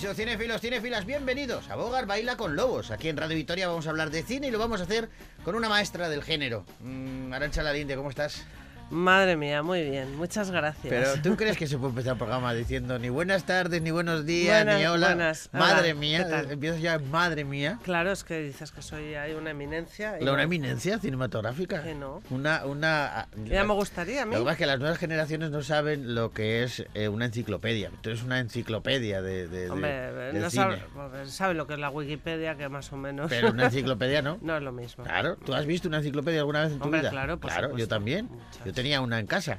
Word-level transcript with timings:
Caixo, 0.00 0.14
cinefilos, 0.14 0.62
cinefilas, 0.62 1.04
bienvenidos 1.04 1.68
a 1.68 1.76
Bogar 1.76 2.06
Baila 2.06 2.38
con 2.38 2.56
Lobos. 2.56 2.90
Aquí 2.90 3.10
en 3.10 3.18
Radio 3.18 3.36
Victoria 3.36 3.68
vamos 3.68 3.86
a 3.86 3.90
hablar 3.90 4.08
de 4.08 4.22
cine 4.22 4.48
y 4.48 4.50
lo 4.50 4.58
vamos 4.58 4.80
a 4.80 4.84
hacer 4.84 5.10
con 5.44 5.54
una 5.54 5.68
maestra 5.68 6.08
del 6.08 6.22
género. 6.22 6.64
Mm, 6.80 7.30
Arancha 7.34 7.62
Lalinde, 7.62 7.96
¿cómo 7.96 8.08
estás? 8.08 8.46
Madre 8.90 9.36
mía, 9.36 9.62
muy 9.62 9.88
bien, 9.88 10.16
muchas 10.16 10.50
gracias. 10.50 10.86
Pero 10.88 11.22
¿tú 11.22 11.36
crees 11.36 11.56
que 11.56 11.68
se 11.68 11.78
puede 11.78 11.90
empezar 11.90 12.14
el 12.14 12.18
programa 12.18 12.52
diciendo 12.54 12.98
ni 12.98 13.08
buenas 13.08 13.44
tardes, 13.44 13.80
ni 13.82 13.92
buenos 13.92 14.26
días, 14.26 14.64
Buenas, 14.64 14.80
ni 14.80 14.86
hola? 14.86 15.06
buenas. 15.08 15.48
Madre 15.52 15.90
Hola, 15.92 16.00
mía, 16.00 16.44
empiezas 16.50 16.80
ya, 16.80 16.98
madre 16.98 17.44
mía. 17.44 17.78
Claro, 17.84 18.10
es 18.10 18.24
que 18.24 18.40
dices 18.40 18.72
que 18.72 18.82
soy 18.82 19.14
ahí 19.14 19.32
una 19.34 19.50
eminencia. 19.50 20.18
y 20.20 20.24
La- 20.24 20.32
Una 20.32 20.42
eminencia 20.42 20.98
cinematográfica. 20.98 21.82
Que 21.84 21.94
no. 21.94 22.20
Una, 22.30 22.66
una... 22.66 23.28
Ya 23.44 23.62
me 23.62 23.74
gustaría 23.74 24.22
a 24.22 24.26
mí. 24.26 24.32
Lo 24.32 24.40
que 24.40 24.44
pasa 24.44 24.52
es 24.54 24.58
que 24.58 24.66
las 24.66 24.80
nuevas 24.80 24.98
generaciones 24.98 25.50
no 25.52 25.62
saben 25.62 26.14
lo 26.16 26.32
que 26.32 26.64
es 26.64 26.84
eh, 26.94 27.08
una 27.08 27.26
enciclopedia. 27.26 27.92
Tú 28.00 28.10
eres 28.10 28.24
una 28.24 28.40
enciclopedia 28.40 29.22
de, 29.22 29.46
de- 29.46 29.60
de- 29.66 29.70
Hombre, 29.70 30.32
no 30.32 30.50
cine. 30.50 30.62
sabe, 30.62 30.82
pues, 30.94 31.30
sabe 31.30 31.54
lo 31.54 31.68
que 31.68 31.74
es 31.74 31.78
la 31.78 31.90
Wikipedia, 31.90 32.56
que 32.56 32.68
más 32.68 32.92
o 32.92 32.96
menos 32.96 33.30
Pero 33.30 33.50
una 33.50 33.64
enciclopedia 33.66 34.20
no. 34.20 34.38
no 34.42 34.56
es 34.56 34.62
lo 34.64 34.72
mismo. 34.72 35.04
Claro, 35.04 35.36
¿tú 35.36 35.54
has 35.54 35.64
visto 35.66 35.86
una 35.86 35.98
enciclopedia 35.98 36.40
alguna 36.40 36.62
vez 36.64 36.72
en 36.72 36.78
tu 36.78 36.84
Hombre, 36.86 37.00
vida? 37.02 37.10
claro, 37.10 37.38
por 37.38 37.50
Claro, 37.52 37.76
yo 37.76 37.86
también. 37.86 38.26
Muchas. 38.30 38.64
Yo 38.64 38.72
tenía 38.82 39.00
una 39.00 39.18
en 39.20 39.26
casa. 39.26 39.58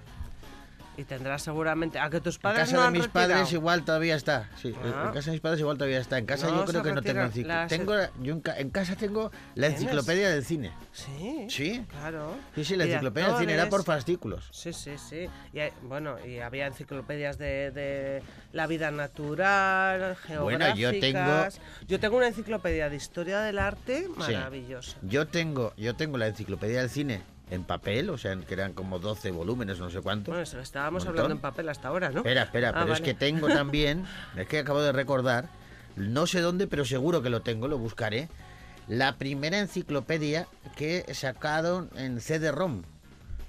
Y 0.98 1.06
tendrás 1.06 1.42
seguramente. 1.44 2.00
¿A 2.00 2.10
que 2.10 2.20
tus 2.20 2.36
En 2.36 2.42
padres 2.42 2.60
casa 2.66 2.76
no 2.76 2.82
de 2.82 2.88
han 2.88 2.94
mis 2.94 3.04
retirado? 3.06 3.30
padres 3.32 3.54
igual 3.54 3.86
todavía 3.86 4.16
está. 4.16 4.50
Sí, 4.62 4.76
Ah. 4.84 5.04
en 5.08 5.13
casa 5.13 5.26
de 5.28 5.32
mis 5.32 5.40
padres 5.41 5.60
igual 5.62 5.78
todavía 5.78 6.00
está. 6.00 6.18
En 6.18 6.26
casa 6.26 6.48
No, 6.48 6.58
yo 6.58 6.66
creo 6.66 6.84
que 6.84 6.91
no 6.91 7.02
tengo 7.02 7.22
enciclopedia. 7.22 7.68
Tengo, 7.70 7.94
yo 8.22 8.34
en, 8.34 8.41
ca- 8.41 8.60
en 8.60 8.70
casa 8.72 8.96
tengo 8.98 9.32
la 9.55 9.68
¿Tienes? 9.68 9.82
enciclopedia 9.84 10.30
del 10.30 10.44
cine. 10.44 10.72
Sí. 10.91 11.48
Sí. 11.50 11.86
Claro. 11.91 12.36
Sí, 12.55 12.66
sí, 12.66 12.76
la 12.76 12.84
enciclopedia 12.84 13.30
del 13.30 13.38
cine 13.38 13.54
era 13.54 13.70
por 13.70 13.86
fascículos. 13.86 14.50
Sí, 14.52 14.74
sí, 14.74 14.91
sí. 14.98 15.28
Y 15.54 15.60
hay- 15.60 15.72
bueno, 15.84 16.18
y 16.28 16.40
había 16.40 16.68
enciclopedias 16.68 17.38
de, 17.38 17.72
de 17.72 18.22
la 18.52 18.68
vida 18.68 18.91
natural, 18.91 20.18
geográficas. 20.18 20.44
Bueno, 20.44 20.76
yo 20.76 20.91
tengo- 21.00 21.48
Yo 21.88 22.00
tengo 22.02 22.18
una 22.18 22.28
enciclopedia 22.28 22.90
de 22.90 22.98
historia 22.98 23.40
del 23.40 23.60
arte 23.60 24.04
Sí. 24.04 24.12
maravillosa. 24.18 24.98
Yo 25.04 25.26
tengo, 25.26 25.74
yo 25.78 25.96
tengo 25.96 26.18
la 26.18 26.28
enciclopedia 26.28 26.82
del 26.82 26.90
cine 26.90 27.22
en 27.52 27.63
papel, 27.66 28.10
o 28.10 28.18
sea, 28.18 28.35
que 28.38 28.54
eran 28.54 28.74
como 28.74 28.98
12 28.98 29.30
volúmenes, 29.32 29.77
no 29.80 29.90
sé 29.91 30.02
cuántos. 30.02 30.34
Bueno, 30.34 30.62
estábamos 30.62 31.05
hablando 31.05 31.32
en 31.34 31.40
papel 31.40 31.70
hasta 31.70 31.90
ahora, 31.90 32.10
¿no? 32.10 32.20
Espera, 32.21 32.44
espera, 32.44 32.70
Ah, 32.70 32.80
pero 32.82 32.94
es 32.94 33.02
que 33.02 33.13
tengo 33.13 33.48
también, 33.49 34.05
es 34.35 34.48
que 34.48 34.60
acabo 34.60 34.82
de 34.82 34.91
recordar, 34.91 35.49
no 35.96 36.26
sé 36.26 36.41
dónde, 36.41 36.66
pero 36.68 36.85
seguro 36.85 37.22
que 37.22 37.29
lo 37.29 37.41
tengo, 37.41 37.68
lo 37.68 37.77
buscaré, 37.77 38.29
la 38.88 39.18
primera 39.18 39.60
enciclopedia 39.60 40.48
que 40.76 41.05
sacaron 41.13 41.90
en 41.96 42.20
CD-ROM 42.22 42.82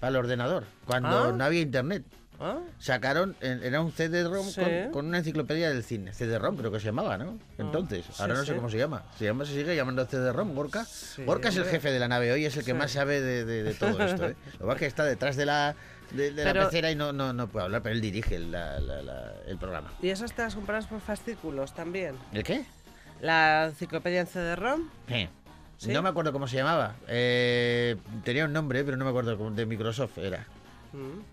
para 0.01 0.11
el 0.11 0.17
ordenador, 0.17 0.65
cuando 0.85 1.29
Ah. 1.29 1.33
no 1.33 1.45
había 1.45 1.61
internet. 1.63 2.05
¿Ah? 2.41 2.59
Sacaron, 2.81 3.37
era 3.41 3.81
un 3.81 3.93
CD-ROM 3.93 4.45
Sí. 4.47 4.61
con, 4.61 4.91
con 4.93 5.07
una 5.07 5.19
enciclopedia 5.19 5.69
del 5.71 5.85
cine. 5.85 6.13
CD-ROM 6.13 6.57
creo 6.57 6.73
que 6.73 6.81
se 6.81 6.87
llamaba, 6.87 7.17
¿no? 7.17 7.39
Entonces, 7.59 8.05
sí, 8.07 8.13
ahora 8.21 8.35
no 8.35 8.45
sé 8.45 8.55
cómo 8.57 8.69
se 8.69 8.79
llama. 8.79 9.05
Se 9.17 9.25
llama, 9.27 9.45
se 9.45 9.53
sigue 9.53 9.77
llamando 9.77 10.05
CD-ROM, 10.05 10.55
Gorka. 10.55 10.85
Gorka 11.25 11.51
es 11.51 11.57
el 11.57 11.65
jefe 11.67 11.93
de 11.93 12.01
la 12.01 12.09
nave 12.09 12.33
hoy, 12.33 12.45
es 12.45 12.57
el 12.57 12.65
que 12.65 12.75
más 12.75 12.91
sabe 12.91 13.21
de, 13.21 13.45
de- 13.45 13.63
de 13.63 13.75
todo 13.75 14.03
esto, 14.05 14.29
¿eh? 14.29 14.37
Lo 14.61 14.73
es 14.73 14.79
que 14.79 14.87
está 14.87 15.05
detrás 15.05 15.37
de 15.37 15.47
la, 15.47 15.77
de, 16.11 16.33
de 16.33 16.45
la 16.45 16.65
pecera 16.65 16.91
y 16.91 16.97
no, 16.97 17.13
no, 17.13 17.33
no 17.33 17.47
puede 17.47 17.67
hablar, 17.67 17.83
pero 17.83 17.95
él 17.95 18.01
dirige 18.01 18.39
la- 18.41 18.81
la- 18.81 19.03
la- 19.03 19.33
el 19.47 19.57
programa. 19.59 19.93
¿Y 20.03 20.09
esas 20.09 20.33
te 20.33 20.43
las 20.43 20.55
compras 20.57 20.87
por 20.89 21.01
fascículos 21.01 21.75
también? 21.75 22.17
¿El 22.33 22.43
qué? 22.43 22.65
¿La 23.21 23.67
enciclopedia 23.67 24.23
en 24.23 24.27
CD-ROM? 24.27 24.89
¿Sí? 25.79 25.93
No 25.93 26.03
me 26.03 26.09
acuerdo 26.09 26.33
cómo 26.33 26.49
se 26.49 26.57
llamaba. 26.57 26.97
Eh, 27.09 27.97
tenía 28.25 28.45
un 28.47 28.53
nombre, 28.53 28.83
pero 28.85 28.97
no 28.97 29.05
me 29.05 29.11
acuerdo 29.11 29.51
de 29.51 29.67
Microsoft 29.67 30.19
era. 30.19 30.45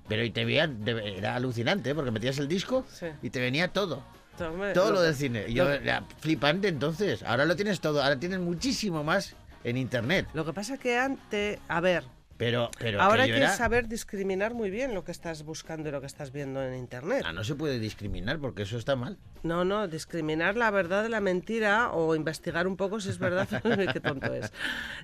Pero 0.08 0.24
y 0.24 0.31
te 0.31 0.46
veían, 0.46 0.84
te- 0.84 1.18
era 1.18 1.36
alucinante, 1.36 1.90
¿eh? 1.92 1.96
porque 1.96 2.12
metías 2.12 2.38
el 2.40 2.47
disco 2.47 2.86
Sí. 2.92 3.08
y 3.22 3.30
te 3.30 3.40
venía 3.40 3.68
todo. 3.70 4.03
Todo 4.38 4.92
lo 4.92 5.00
que- 5.00 5.06
del 5.06 5.16
cine. 5.16 5.53
Yo 5.53 5.66
lo- 5.66 5.72
era 5.74 6.06
flipante 6.20 6.70
entonces. 6.70 7.24
Ahora 7.24 7.44
lo 7.46 7.56
tienes 7.58 7.81
todo. 7.81 8.02
Ahora 8.02 8.18
tienes 8.18 8.40
muchísimo 8.40 9.03
más 9.03 9.36
en 9.66 9.75
internet. 9.75 10.28
Lo 10.34 10.46
que 10.46 10.53
pasa 10.53 10.78
que 10.78 10.98
antes, 10.98 11.59
a 11.68 11.81
ver, 11.81 12.06
Pero, 12.38 12.72
pero 12.80 13.02
ahora 13.02 13.24
hay 13.24 13.31
que 13.31 13.38
era- 13.38 13.53
saber 13.58 13.90
discriminar 13.90 14.53
muy 14.53 14.69
bien 14.69 14.94
lo 14.94 15.03
que 15.03 15.12
estás 15.12 15.44
buscando 15.44 15.90
y 15.90 15.92
lo 15.92 16.00
que 16.00 16.08
estás 16.08 16.31
viendo 16.31 16.64
en 16.64 16.74
internet. 16.74 17.24
Ah, 17.25 17.34
no 17.34 17.44
se 17.44 17.56
puede 17.56 17.80
discriminar 17.80 18.40
porque 18.40 18.62
eso 18.62 18.78
está 18.78 18.96
mal. 18.96 19.18
No, 19.44 19.63
no, 19.66 19.88
discriminar 19.88 20.57
la 20.57 20.69
verdad 20.72 21.03
de 21.03 21.09
la 21.09 21.22
mentira 21.22 21.91
o 21.91 22.16
investigar 22.16 22.67
un 22.67 22.75
poco 22.77 23.00
si 23.00 23.09
es 23.09 23.19
verdad 23.19 23.47
qué 23.94 24.00
tonto 24.00 24.33
es. 24.33 24.51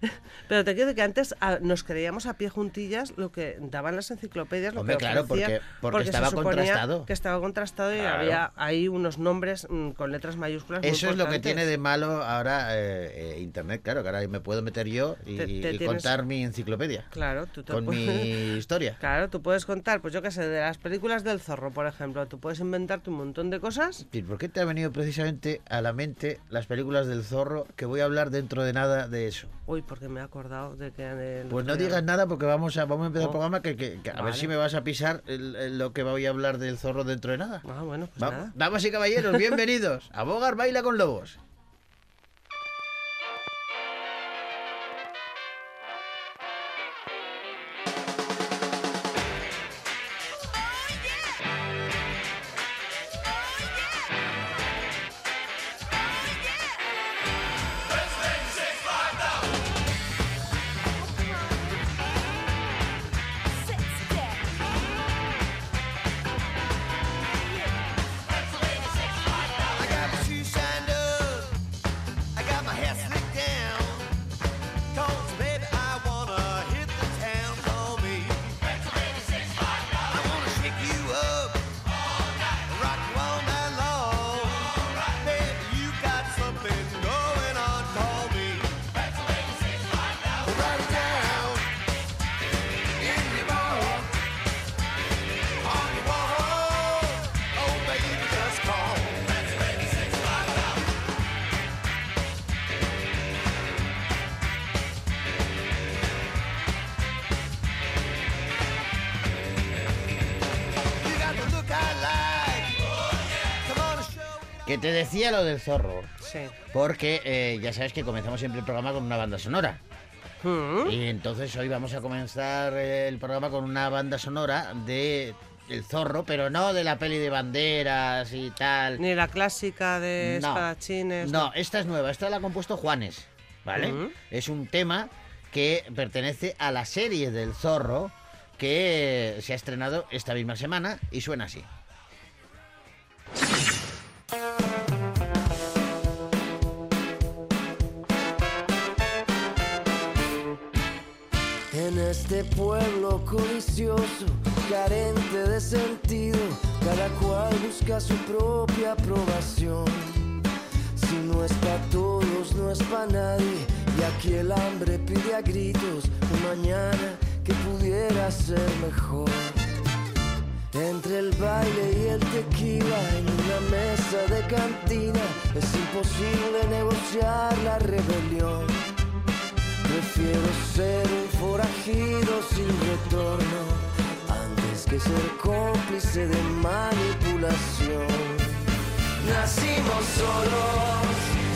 Pero 0.50 0.64
te 0.64 0.74
quiero 0.74 0.88
decir 0.88 0.96
que 0.98 1.02
antes 1.02 1.36
ah, 1.42 1.58
nos 1.62 1.84
creíamos 1.84 2.26
a 2.26 2.38
pie 2.38 2.50
juntillas 2.50 3.14
lo 3.18 3.32
que 3.32 3.58
daban 3.62 3.96
las 3.96 4.12
enciclopedias, 4.12 4.74
lo 4.74 4.82
Hombre, 4.82 4.96
que 4.98 5.00
claro, 5.00 5.26
porque- 5.26 5.62
porque 5.82 6.04
se 6.04 6.10
estaba 6.12 6.32
contrastado. 6.32 7.06
Que 7.06 7.14
estaba 7.14 7.40
contrastado 7.40 7.94
y 7.96 8.00
Claro. 8.00 8.20
había 8.22 8.52
ahí 8.56 8.88
unos 8.88 9.18
nombres 9.18 9.68
mm, 9.70 9.92
con 9.92 10.12
letras 10.12 10.36
mayúsculas. 10.38 10.82
muy 10.82 10.92
Eso 10.92 11.10
es 11.10 11.18
lo 11.18 11.28
que 11.30 11.40
tiene 11.40 11.66
de 11.66 11.78
malo 11.78 12.22
ahora 12.24 12.78
eh, 12.78 13.36
eh, 13.38 13.40
internet. 13.42 13.82
Claro, 13.84 14.04
que 14.04 14.10
ahora 14.10 14.28
me 14.28 14.40
puedo 14.42 14.62
meter 14.62 14.88
yo 14.88 15.16
y, 15.26 15.38
Te- 15.38 15.46
te 15.46 15.52
y 15.52 15.62
tienes- 15.78 15.88
contar 15.88 16.26
mi 16.26 16.44
enciclopedia. 16.44 17.06
Claro, 17.10 17.48
tú 17.48 17.64
te 17.64 17.74
Con 17.74 17.86
puedes- 17.86 18.06
mi 18.06 18.58
historia. 18.58 18.98
Claro, 19.00 19.30
tú 19.30 19.42
puedes 19.42 19.66
contar, 19.66 20.02
pues 20.02 20.14
yo 20.14 20.22
qué 20.22 20.32
sé, 20.32 20.48
de 20.48 20.60
las 20.60 20.78
películas 20.78 21.24
del 21.24 21.40
zorro, 21.40 21.72
por 21.72 21.88
ejemplo, 21.88 22.28
tú 22.28 22.40
puedes 22.40 22.60
inventarte 22.60 23.10
un 23.10 23.18
montón 23.18 23.50
de 23.50 23.60
cosas. 23.60 24.06
¿Y 24.12 24.22
por 24.26 24.38
qué 24.38 24.50
te 24.50 24.60
ha 24.60 24.66
venido 24.66 24.92
precisamente 24.92 25.62
a 25.70 25.82
la 25.82 25.94
mente 25.94 26.40
las 26.50 26.66
películas 26.66 27.08
del 27.08 27.24
zorro? 27.24 27.68
Que 27.76 27.86
voy 27.86 28.00
a 28.02 28.06
hablar 28.06 28.30
dentro 28.30 28.64
de 28.64 28.74
nada 28.74 29.08
de 29.08 29.28
eso. 29.28 29.48
Uy, 29.68 29.82
porque 29.82 30.10
me 30.10 30.20
he 30.20 30.24
acordado 30.24 30.76
de 30.76 30.92
que... 30.92 31.42
el 31.42 31.48
Pues 31.48 31.66
no 31.66 31.76
digas 31.76 32.04
nada 32.04 32.28
porque 32.28 32.46
vamos 32.46 32.78
a, 32.78 32.86
vamos 32.86 33.06
a 33.06 33.08
empezar 33.08 33.28
Oh. 33.28 33.30
el 33.30 33.34
programa 33.34 33.62
que, 33.62 33.76
que- 33.76 34.00
que 34.02 34.10
a 34.10 34.14
ver 34.16 34.24
Vale. 34.24 34.36
si 34.38 34.48
me 34.48 34.56
vas 34.56 34.74
a 34.74 34.84
pisar 34.84 35.24
el- 35.28 35.56
el- 35.56 35.78
lo 35.78 35.94
que 35.94 36.04
voy 36.04 36.26
a 36.26 36.30
hablar 36.30 36.58
del 36.58 36.78
zorro 36.78 37.04
dentro 37.04 37.32
de 37.32 37.38
nada. 37.40 37.62
Ah, 37.68 37.82
bueno, 37.84 38.08
pues 38.08 38.22
Va- 38.24 38.32
nada. 38.36 38.52
Damas 38.56 38.84
y 38.86 38.92
caballeros, 38.92 39.38
bienvenidos 39.38 40.10
a 40.14 40.24
Bogar 40.24 40.56
Baila 40.56 40.84
con 40.84 40.98
Lobos. 40.98 41.40
Que 114.76 114.82
te 114.82 114.92
decía 114.92 115.32
lo 115.32 115.46
del 115.46 115.62
zorro. 115.62 116.02
Sí. 116.20 116.40
Porque 116.74 117.22
eh, 117.24 117.60
ya 117.62 117.72
sabes 117.72 117.94
que 117.94 118.04
comenzamos 118.04 118.42
siempre 118.42 118.60
el 118.60 118.66
programa 118.66 118.92
con 118.92 119.06
una 119.06 119.16
banda 119.16 119.40
sonora. 119.40 119.80
Mm. 120.44 120.90
Y 120.90 121.06
entonces 121.08 121.56
hoy 121.56 121.70
vamos 121.70 121.94
a 121.94 122.02
comenzar 122.02 122.74
el 122.74 123.18
programa 123.18 123.50
con 123.50 123.64
una 123.64 123.88
banda 123.88 124.18
sonora 124.20 124.74
de 124.86 125.34
El 125.70 125.86
Zorro, 125.86 126.26
pero 126.26 126.50
no 126.50 126.74
de 126.74 126.84
la 126.84 127.00
peli 127.00 127.18
de 127.20 127.30
banderas 127.30 128.34
y 128.34 128.52
tal. 128.52 129.00
Ni 129.00 129.16
la 129.16 129.30
clásica 129.30 130.02
de 130.02 130.40
No. 130.42 130.50
espadachines. 130.50 131.32
No, 131.32 131.54
esta 131.56 131.80
es 131.80 131.86
nueva, 131.86 132.12
esta 132.12 132.30
la 132.30 132.36
ha 132.36 132.42
compuesto 132.42 132.76
Juanes, 132.76 133.26
¿vale? 133.64 133.94
Ujú. 133.94 134.12
Es 134.30 134.50
un 134.50 134.68
tema 134.68 135.08
que 135.54 135.86
pertenece 135.96 136.54
a 136.60 136.72
la 136.74 136.84
serie 136.84 137.32
del 137.32 137.54
Zorro 137.54 138.12
que 138.58 139.38
se 139.40 139.54
ha 139.54 139.56
estrenado 139.56 140.06
esta 140.12 140.34
misma 140.34 140.58
semana 140.58 141.00
y 141.12 141.22
suena 141.22 141.46
así. 141.46 141.64
Este 152.16 152.44
pueblo 152.56 153.22
codicioso, 153.26 154.26
carente 154.70 155.38
de 155.50 155.60
sentido, 155.60 156.40
cada 156.84 157.08
cual 157.20 157.54
busca 157.66 158.00
su 158.00 158.16
propia 158.26 158.94
aprobación. 158.94 159.86
Si 160.96 161.16
no 161.18 161.44
es 161.44 161.52
para 161.54 161.78
todos, 161.92 162.56
no 162.56 162.72
es 162.72 162.82
para 162.84 163.08
nadie. 163.08 163.58
Y 164.00 164.04
aquí 164.04 164.34
el 164.34 164.52
hambre 164.52 164.98
pide 165.00 165.36
a 165.36 165.42
gritos 165.42 166.06
un 166.34 166.42
mañana 166.50 167.10
que 167.44 167.54
pudiera 167.54 168.32
ser 168.32 168.70
mejor. 168.82 169.30
Entre 170.74 171.20
el 171.20 171.32
baile 171.34 171.86
y 172.02 172.08
el 172.08 172.20
tequila 172.20 173.00
en 173.18 173.26
una 173.40 173.60
mesa 173.70 174.20
de 174.34 174.42
cantina 174.48 175.26
es 175.54 175.68
imposible 175.76 176.60
negociar 176.70 177.58
la 177.64 177.78
rebelión. 177.80 178.66
Prefiero 179.96 180.50
ser 180.76 181.08
un 181.08 181.30
forajido 181.40 182.34
sin 182.54 182.68
retorno 182.68 183.62
antes 184.28 184.84
que 184.84 185.00
ser 185.00 185.28
cómplice 185.42 186.28
de 186.28 186.42
manipulación. 186.62 188.06
Nacimos 189.26 190.04
solos, 190.20 191.16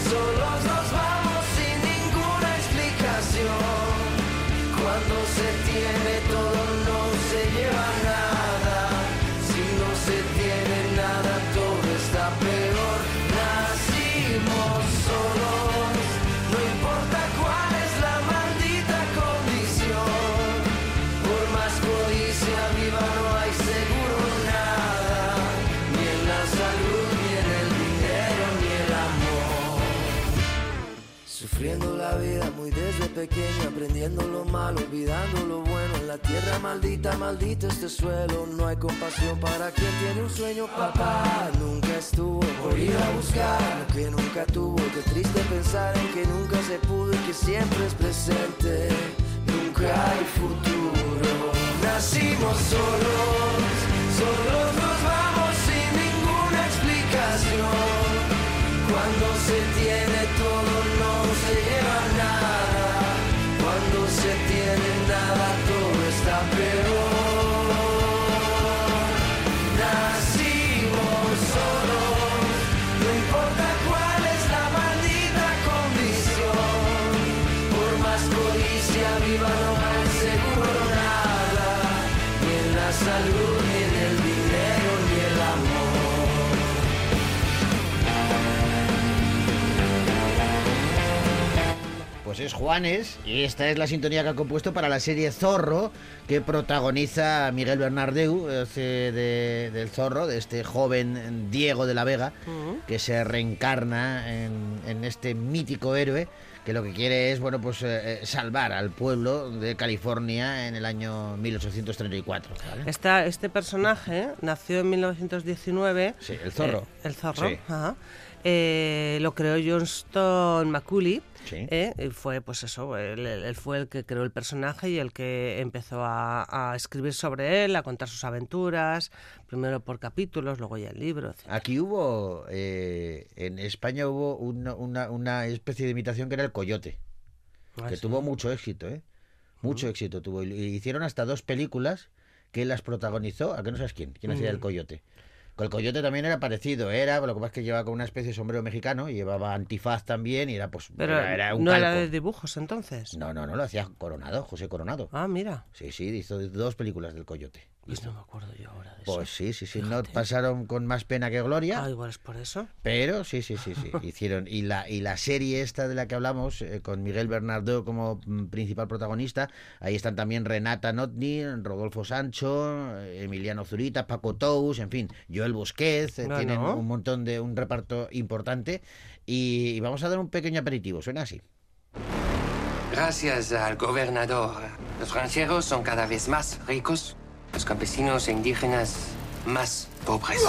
solos 0.09 0.57
nos 0.71 0.87
vamos 0.99 1.43
sin 1.57 1.77
ninguna 1.91 2.49
explicación. 2.61 3.59
Cuando 4.79 5.15
se 5.35 5.49
tiene 5.69 6.13
todo 6.31 6.61
no 6.87 6.99
se 7.27 7.41
lleva 7.51 7.87
nada. 8.03 8.08
Aprendiendo 33.67 34.25
lo 34.27 34.45
malo, 34.45 34.79
olvidando 34.79 35.45
lo 35.45 35.59
bueno. 35.61 35.95
En 35.97 36.07
la 36.07 36.17
tierra 36.17 36.57
maldita, 36.59 37.17
maldito 37.17 37.67
este 37.67 37.89
suelo. 37.89 38.47
No 38.47 38.67
hay 38.67 38.77
compasión 38.77 39.37
para 39.39 39.71
quien 39.71 39.91
tiene 39.99 40.23
un 40.23 40.29
sueño. 40.29 40.67
Papá 40.67 41.49
nunca 41.59 41.97
estuvo 41.97 42.39
por 42.63 42.79
ir 42.79 42.95
a 42.95 43.11
buscar 43.11 43.59
lo 43.79 43.93
que 43.93 44.09
nunca 44.09 44.45
tuvo. 44.45 44.77
Qué 44.93 45.01
triste 45.11 45.41
pensar 45.49 45.97
en 45.97 46.07
que 46.13 46.25
nunca 46.25 46.61
se 46.63 46.79
pudo 46.87 47.11
y 47.13 47.17
que 47.27 47.33
siempre 47.33 47.87
es 47.87 47.93
presente. 47.93 48.87
Nunca 49.47 50.11
hay 50.11 50.23
futuro. 50.39 51.51
Nacimos 51.83 52.57
solos, 52.71 53.75
solos 54.19 54.67
nos 54.81 54.97
vamos 55.11 55.51
sin 55.67 55.89
ninguna 56.03 56.59
explicación. 56.69 57.99
Cuando 58.89 59.27
se 59.45 59.59
tiene 59.81 60.18
Pues 92.29 92.41
es 92.41 92.53
Juanes 92.53 93.17
y 93.25 93.41
esta 93.43 93.67
es 93.69 93.79
la 93.79 93.87
sintonía 93.87 94.21
que 94.21 94.29
ha 94.29 94.35
compuesto 94.35 94.71
para 94.71 94.87
la 94.87 94.99
serie 94.99 95.31
Zorro 95.31 95.91
que 96.27 96.41
protagoniza 96.41 97.49
Miguel 97.51 97.79
Bernardeu 97.79 98.47
hace 98.49 98.81
de- 99.11 99.71
del 99.73 99.89
Zorro, 99.89 100.27
de 100.27 100.37
este 100.37 100.63
joven 100.63 101.49
Diego 101.49 101.87
de 101.87 101.95
la 101.95 102.03
Vega 102.03 102.33
que 102.87 102.99
se 102.99 103.23
reencarna 103.23 104.31
en, 104.43 104.79
en 104.85 105.05
este 105.05 105.33
mítico 105.33 105.95
héroe 105.95 106.27
que 106.67 106.73
lo 106.73 106.83
que 106.83 106.93
quiere 106.93 107.31
es 107.31 107.39
bueno 107.39 107.59
pues 107.59 107.81
eh, 107.81 108.19
eh, 108.21 108.25
salvar 108.27 108.73
al 108.73 108.91
pueblo 108.91 109.49
de 109.49 109.75
California 109.75 110.67
en 110.67 110.75
el 110.75 110.85
año 110.85 111.35
1834. 111.37 112.53
¿vale? 112.69 112.83
Esta- 112.87 113.25
este 113.25 113.49
personaje 113.49 114.27
nació 114.41 114.81
en 114.81 114.89
1919. 114.91 116.13
Sí, 116.19 116.37
el 116.43 116.51
zorro. 116.51 116.79
Eh, 116.81 117.07
el 117.07 117.15
zorro, 117.15 117.49
Sí. 117.49 117.57
ajá. 117.67 117.95
Eh, 118.43 119.17
lo 119.21 119.33
creó 119.35 119.55
Johnston 119.63 120.69
Macaulay. 120.71 121.21
Sí. 121.45 121.65
eh, 121.71 121.93
y 121.97 122.09
fue, 122.09 122.41
pues 122.41 122.61
eso, 122.63 122.95
él, 122.97 123.55
fue 123.55 123.79
el 123.79 123.87
que 123.87 124.03
creó 124.05 124.21
el 124.23 124.29
personaje 124.29 124.89
y 124.91 124.99
el 124.99 125.11
que 125.13 125.59
empezó 125.61 126.03
a, 126.03 126.45
a 126.71 126.75
escribir 126.75 127.13
sobre 127.13 127.65
él, 127.65 127.75
a 127.75 127.81
contar 127.81 128.07
sus 128.07 128.23
aventuras, 128.23 129.11
primero 129.47 129.79
por 129.79 129.97
capítulos, 129.99 130.59
luego 130.59 130.77
ya 130.77 130.89
el 130.89 130.99
libro, 130.99 131.31
etc. 131.31 131.47
Aquí 131.47 131.79
hubo, 131.79 132.45
eh, 132.49 133.27
en 133.35 133.57
España 133.57 134.07
hubo 134.07 134.35
una, 134.37 134.75
una- 134.75 135.09
una 135.09 135.47
especie 135.47 135.85
de 135.85 135.91
imitación 135.91 136.29
que 136.29 136.35
era 136.35 136.43
el 136.43 136.51
coyote. 136.51 136.99
Ah, 137.81 137.87
que 137.87 137.95
sí. 137.95 138.01
tuvo 138.01 138.21
mucho 138.21 138.51
éxito, 138.51 138.87
¿eh? 138.87 139.01
Mucho 139.61 139.87
éxito 139.87 140.21
tuvo. 140.21 140.43
Y 140.43 140.51
hicieron 140.53 141.01
hasta 141.03 141.25
dos 141.25 141.41
películas 141.41 142.09
que 142.51 142.61
él 142.61 142.67
las 142.67 142.81
protagonizó. 142.83 143.53
¿A 143.53 143.63
qué 143.63 143.71
no 143.71 143.77
sabes 143.77 143.93
quién? 143.93 144.11
¿Quién 144.11 144.33
hacía 144.33 144.51
Mm. 144.51 144.55
el 144.55 144.59
coyote? 144.59 145.01
El 145.63 145.69
coyote 145.69 146.01
también 146.01 146.25
era 146.25 146.39
parecido, 146.39 146.91
era, 146.91 147.19
lo 147.19 147.33
que 147.33 147.39
pasa 147.39 147.47
es 147.47 147.53
que 147.53 147.63
llevaba 147.63 147.83
con 147.83 147.93
una 147.93 148.05
especie 148.05 148.29
de 148.29 148.35
sombrero 148.35 148.63
mexicano 148.63 149.09
y 149.09 149.13
llevaba 149.13 149.53
antifaz 149.53 150.05
también 150.05 150.49
y 150.49 150.55
era 150.55 150.69
pues 150.69 150.89
Pero 150.95 151.13
era, 151.13 151.33
era 151.33 151.55
un 151.55 151.63
no 151.63 151.73
era 151.73 151.93
de 151.93 152.09
dibujos 152.09 152.57
entonces. 152.57 153.17
No, 153.17 153.33
no, 153.33 153.45
no, 153.45 153.55
lo 153.55 153.63
hacía 153.63 153.89
Coronado, 153.97 154.43
José 154.43 154.69
Coronado. 154.69 155.09
Ah, 155.11 155.27
mira. 155.27 155.65
Sí, 155.73 155.91
sí, 155.91 156.05
hizo 156.05 156.39
dos 156.49 156.75
películas 156.75 157.13
del 157.13 157.25
coyote. 157.25 157.67
Pues 157.89 158.03
no 158.03 158.13
me 158.13 158.19
acuerdo 158.19 158.53
yo 158.53 158.69
ahora 158.69 158.93
de 158.95 159.01
eso. 159.01 159.15
Pues 159.15 159.29
sí, 159.29 159.51
sí, 159.51 159.65
sí, 159.65 159.81
no 159.81 160.03
pasaron 160.03 160.67
con 160.67 160.85
más 160.85 161.05
pena 161.05 161.31
que 161.31 161.41
gloria. 161.41 161.83
Ah, 161.83 161.89
igual 161.89 162.11
es 162.11 162.19
por 162.19 162.37
eso. 162.37 162.67
Pero 162.83 163.23
sí, 163.23 163.41
sí, 163.41 163.57
sí, 163.57 163.73
sí, 163.73 163.91
hicieron. 164.03 164.47
Y 164.47 164.61
la, 164.61 164.87
y 164.87 165.01
la 165.01 165.17
serie 165.17 165.61
esta 165.61 165.87
de 165.87 165.95
la 165.95 166.07
que 166.07 166.13
hablamos, 166.13 166.61
eh, 166.61 166.81
con 166.83 167.01
Miguel 167.01 167.27
Bernardo 167.27 167.83
como 167.85 168.21
mm, 168.27 168.45
principal 168.45 168.87
protagonista, 168.87 169.49
ahí 169.79 169.95
están 169.95 170.15
también 170.15 170.45
Renata 170.45 170.93
Notni, 170.93 171.43
Rodolfo 171.63 172.05
Sancho, 172.05 172.95
eh, 172.99 173.23
Emiliano 173.23 173.65
Zurita, 173.65 174.05
Paco 174.05 174.35
Tous, 174.35 174.77
en 174.77 174.91
fin, 174.91 175.07
Joel 175.33 175.53
Busquets, 175.53 176.19
eh, 176.19 176.25
Bueno. 176.27 176.37
tienen 176.37 176.59
un 176.59 176.85
montón 176.87 177.25
de, 177.25 177.39
un 177.39 177.55
reparto 177.55 178.07
importante. 178.11 178.83
Y, 179.25 179.69
y 179.75 179.79
vamos 179.79 180.03
a 180.03 180.09
dar 180.09 180.19
un 180.19 180.29
pequeño 180.29 180.59
aperitivo, 180.59 181.01
suena 181.01 181.23
así. 181.23 181.41
Gracias 182.91 183.51
al 183.51 183.77
gobernador, 183.77 184.61
los 184.99 185.13
rancheros 185.13 185.63
son 185.65 185.83
cada 185.83 186.05
vez 186.07 186.27
más 186.27 186.59
ricos, 186.67 187.15
los 187.53 187.65
campesinos 187.65 188.27
e 188.27 188.31
indígenas 188.31 188.95
más 189.45 189.87
pobres. 190.05 190.41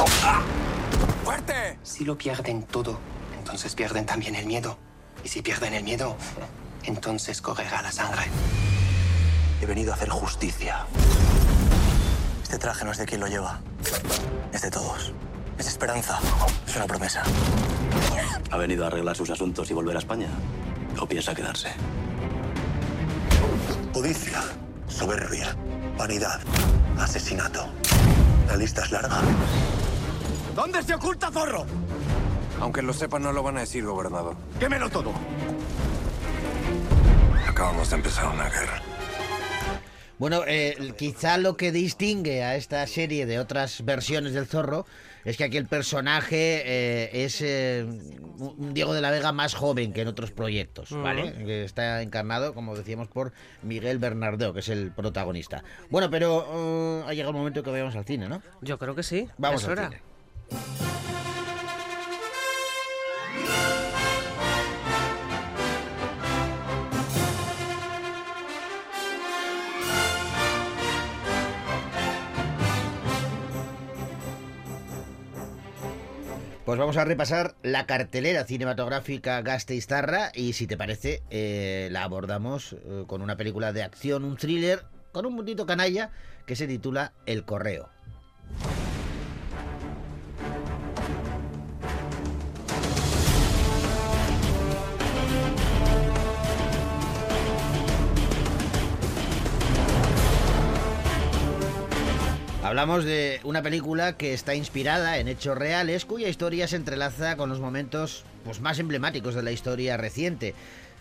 ¡Fuerte! 1.24 1.78
Si 1.82 2.04
lo 2.04 2.16
pierden 2.16 2.62
todo, 2.64 2.98
entonces 3.38 3.74
pierden 3.74 4.06
también 4.06 4.34
el 4.34 4.46
miedo. 4.46 4.78
Y 5.24 5.28
si 5.28 5.42
pierden 5.42 5.74
el 5.74 5.84
miedo, 5.84 6.16
entonces 6.84 7.40
correrá 7.42 7.82
la 7.82 7.92
sangre. 7.92 8.22
He 9.60 9.66
venido 9.66 9.92
a 9.92 9.94
hacer 9.94 10.08
justicia. 10.08 10.86
Este 12.42 12.58
traje 12.58 12.84
no 12.84 12.92
es 12.92 12.98
de 12.98 13.06
quien 13.06 13.20
lo 13.20 13.26
lleva. 13.26 13.60
Es 14.52 14.62
de 14.62 14.70
todos. 14.70 15.12
Es 15.58 15.68
esperanza. 15.68 16.18
Es 16.66 16.76
una 16.76 16.86
promesa. 16.86 17.22
¿Ha 18.50 18.56
venido 18.56 18.84
a 18.84 18.86
arreglar 18.88 19.14
sus 19.14 19.30
asuntos 19.30 19.70
y 19.70 19.74
volver 19.74 19.96
a 19.96 19.98
España? 19.98 20.28
¿O 20.98 21.06
piensa 21.06 21.34
quedarse? 21.34 21.68
Codicia, 23.92 24.42
soberbia, 24.88 25.54
vanidad, 26.00 26.40
asesinato. 26.98 27.68
La 28.48 28.56
lista 28.56 28.82
es 28.82 28.90
larga. 28.90 29.20
¿Dónde 30.54 30.82
se 30.82 30.94
oculta 30.94 31.30
Zorro? 31.30 31.66
Aunque 32.58 32.80
lo 32.80 32.94
sepan, 32.94 33.22
no 33.22 33.32
lo 33.32 33.42
van 33.42 33.58
a 33.58 33.60
decir, 33.60 33.84
gobernador. 33.84 34.34
¡Quémelo 34.58 34.88
todo! 34.88 35.12
Acabamos 37.46 37.90
de 37.90 37.96
empezar 37.96 38.28
una 38.28 38.48
guerra. 38.48 38.80
Bueno, 40.20 40.42
eh, 40.46 40.92
quizá 40.98 41.38
lo 41.38 41.56
que 41.56 41.72
distingue 41.72 42.44
a 42.44 42.54
esta 42.54 42.86
serie 42.86 43.24
de 43.24 43.38
otras 43.38 43.82
versiones 43.86 44.34
del 44.34 44.46
zorro 44.46 44.84
es 45.24 45.38
que 45.38 45.44
aquí 45.44 45.56
el 45.56 45.64
personaje 45.64 46.60
eh, 46.62 47.24
es 47.24 47.40
eh, 47.40 47.86
un 47.86 48.74
Diego 48.74 48.92
de 48.92 49.00
la 49.00 49.10
Vega 49.10 49.32
más 49.32 49.54
joven 49.54 49.94
que 49.94 50.02
en 50.02 50.08
otros 50.08 50.30
proyectos, 50.30 50.92
¿vale? 50.92 51.32
Que 51.32 51.64
está 51.64 52.02
encarnado, 52.02 52.52
como 52.52 52.76
decíamos, 52.76 53.08
por 53.08 53.32
Miguel 53.62 53.96
Bernardo, 53.96 54.52
que 54.52 54.60
es 54.60 54.68
el 54.68 54.92
protagonista. 54.92 55.64
Bueno, 55.88 56.10
pero 56.10 56.44
eh, 56.52 57.04
ha 57.06 57.14
llegado 57.14 57.30
el 57.30 57.38
momento 57.38 57.62
que 57.62 57.70
vayamos 57.70 57.96
al 57.96 58.04
cine, 58.04 58.28
¿no? 58.28 58.42
Yo 58.60 58.78
creo 58.78 58.94
que 58.94 59.02
sí. 59.02 59.26
Vamos 59.38 59.62
es 59.62 59.68
al 59.68 59.72
hora. 59.72 59.88
cine. 59.88 60.89
Pues 76.70 76.78
vamos 76.78 76.98
a 76.98 77.04
repasar 77.04 77.56
la 77.64 77.84
cartelera 77.84 78.44
cinematográfica 78.44 79.42
Gasteiztarra 79.42 80.30
y 80.32 80.52
si 80.52 80.68
te 80.68 80.76
parece 80.76 81.20
eh, 81.28 81.88
la 81.90 82.04
abordamos 82.04 82.74
eh, 82.74 83.02
con 83.08 83.22
una 83.22 83.36
película 83.36 83.72
de 83.72 83.82
acción, 83.82 84.22
un 84.22 84.36
thriller 84.36 84.84
con 85.10 85.26
un 85.26 85.34
mundito 85.34 85.66
canalla 85.66 86.12
que 86.46 86.54
se 86.54 86.68
titula 86.68 87.12
El 87.26 87.44
Correo. 87.44 87.88
Hablamos 102.70 103.04
de 103.04 103.40
una 103.42 103.62
película 103.62 104.16
que 104.16 104.32
está 104.32 104.54
inspirada 104.54 105.18
en 105.18 105.26
hechos 105.26 105.58
reales, 105.58 106.04
cuya 106.04 106.28
historia 106.28 106.68
se 106.68 106.76
entrelaza 106.76 107.36
con 107.36 107.50
los 107.50 107.58
momentos 107.58 108.22
pues, 108.44 108.60
más 108.60 108.78
emblemáticos 108.78 109.34
de 109.34 109.42
la 109.42 109.50
historia 109.50 109.96
reciente. 109.96 110.54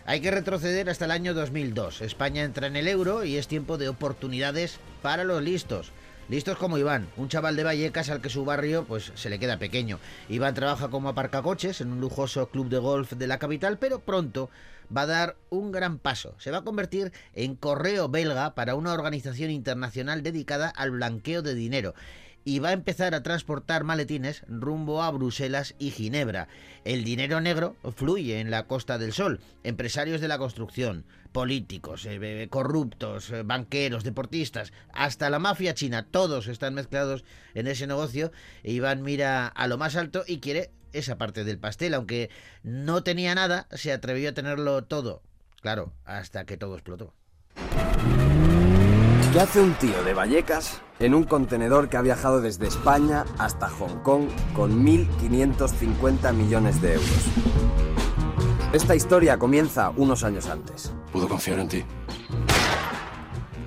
Hay 0.04 0.20
que 0.20 0.32
retroceder 0.32 0.90
hasta 0.90 1.04
el 1.04 1.12
año 1.12 1.32
2002. 1.32 2.00
España 2.00 2.42
entra 2.42 2.66
en 2.66 2.74
el 2.74 2.88
euro 2.88 3.22
y 3.22 3.36
es 3.36 3.46
tiempo 3.46 3.78
de 3.78 3.88
oportunidades 3.88 4.80
para 5.00 5.22
los 5.22 5.44
listos. 5.44 5.92
Listos 6.30 6.58
como 6.58 6.78
Iván, 6.78 7.08
un 7.16 7.28
chaval 7.28 7.56
de 7.56 7.64
Vallecas 7.64 8.08
al 8.08 8.20
que 8.20 8.30
su 8.30 8.44
barrio 8.44 8.84
pues 8.84 9.10
se 9.16 9.30
le 9.30 9.40
queda 9.40 9.58
pequeño. 9.58 9.98
Iván 10.28 10.54
trabaja 10.54 10.86
como 10.86 11.08
aparcacoches 11.08 11.80
en 11.80 11.90
un 11.90 12.00
lujoso 12.00 12.50
club 12.50 12.68
de 12.68 12.78
golf 12.78 13.14
de 13.14 13.26
la 13.26 13.40
capital, 13.40 13.78
pero 13.78 13.98
pronto 13.98 14.48
va 14.96 15.00
a 15.00 15.06
dar 15.06 15.36
un 15.48 15.72
gran 15.72 15.98
paso. 15.98 16.36
Se 16.38 16.52
va 16.52 16.58
a 16.58 16.62
convertir 16.62 17.10
en 17.34 17.56
correo 17.56 18.08
belga 18.08 18.54
para 18.54 18.76
una 18.76 18.92
organización 18.92 19.50
internacional 19.50 20.22
dedicada 20.22 20.68
al 20.68 20.92
blanqueo 20.92 21.42
de 21.42 21.56
dinero 21.56 21.94
y 22.44 22.58
va 22.58 22.70
a 22.70 22.74
empezar 22.74 23.14
a 23.14 23.22
transportar 23.22 23.84
maletines 23.84 24.42
rumbo 24.48 25.02
a 25.02 25.10
Bruselas 25.10 25.74
y 25.78 25.90
Ginebra. 25.90 26.48
El 26.84 27.04
dinero 27.04 27.40
negro 27.40 27.76
fluye 27.94 28.40
en 28.40 28.50
la 28.50 28.66
Costa 28.66 28.98
del 28.98 29.12
Sol. 29.12 29.40
Empresarios 29.62 30.20
de 30.20 30.28
la 30.28 30.38
construcción, 30.38 31.04
políticos, 31.32 32.06
eh, 32.06 32.48
corruptos, 32.50 33.30
eh, 33.30 33.42
banqueros, 33.42 34.04
deportistas, 34.04 34.72
hasta 34.92 35.30
la 35.30 35.38
mafia 35.38 35.74
china, 35.74 36.06
todos 36.10 36.48
están 36.48 36.74
mezclados 36.74 37.24
en 37.54 37.66
ese 37.66 37.86
negocio. 37.86 38.32
Iván 38.62 39.02
mira 39.02 39.46
a 39.46 39.66
lo 39.66 39.78
más 39.78 39.96
alto 39.96 40.24
y 40.26 40.38
quiere 40.38 40.70
esa 40.92 41.18
parte 41.18 41.44
del 41.44 41.58
pastel, 41.58 41.94
aunque 41.94 42.30
no 42.62 43.02
tenía 43.02 43.34
nada, 43.34 43.68
se 43.72 43.92
atrevió 43.92 44.30
a 44.30 44.34
tenerlo 44.34 44.84
todo. 44.84 45.22
Claro, 45.60 45.92
hasta 46.04 46.46
que 46.46 46.56
todo 46.56 46.74
explotó. 46.74 47.14
¿Qué 49.32 49.38
hace 49.38 49.60
un 49.60 49.74
tío 49.74 50.02
de 50.02 50.12
Vallecas 50.12 50.82
en 50.98 51.14
un 51.14 51.22
contenedor 51.22 51.88
que 51.88 51.96
ha 51.96 52.02
viajado 52.02 52.40
desde 52.40 52.66
España 52.66 53.24
hasta 53.38 53.68
Hong 53.68 54.02
Kong 54.02 54.24
con 54.56 54.84
1.550 54.84 56.32
millones 56.32 56.82
de 56.82 56.94
euros? 56.94 57.26
Esta 58.72 58.96
historia 58.96 59.38
comienza 59.38 59.90
unos 59.90 60.24
años 60.24 60.48
antes. 60.48 60.92
Puedo 61.12 61.28
confiar 61.28 61.60
en 61.60 61.68
ti. 61.68 61.84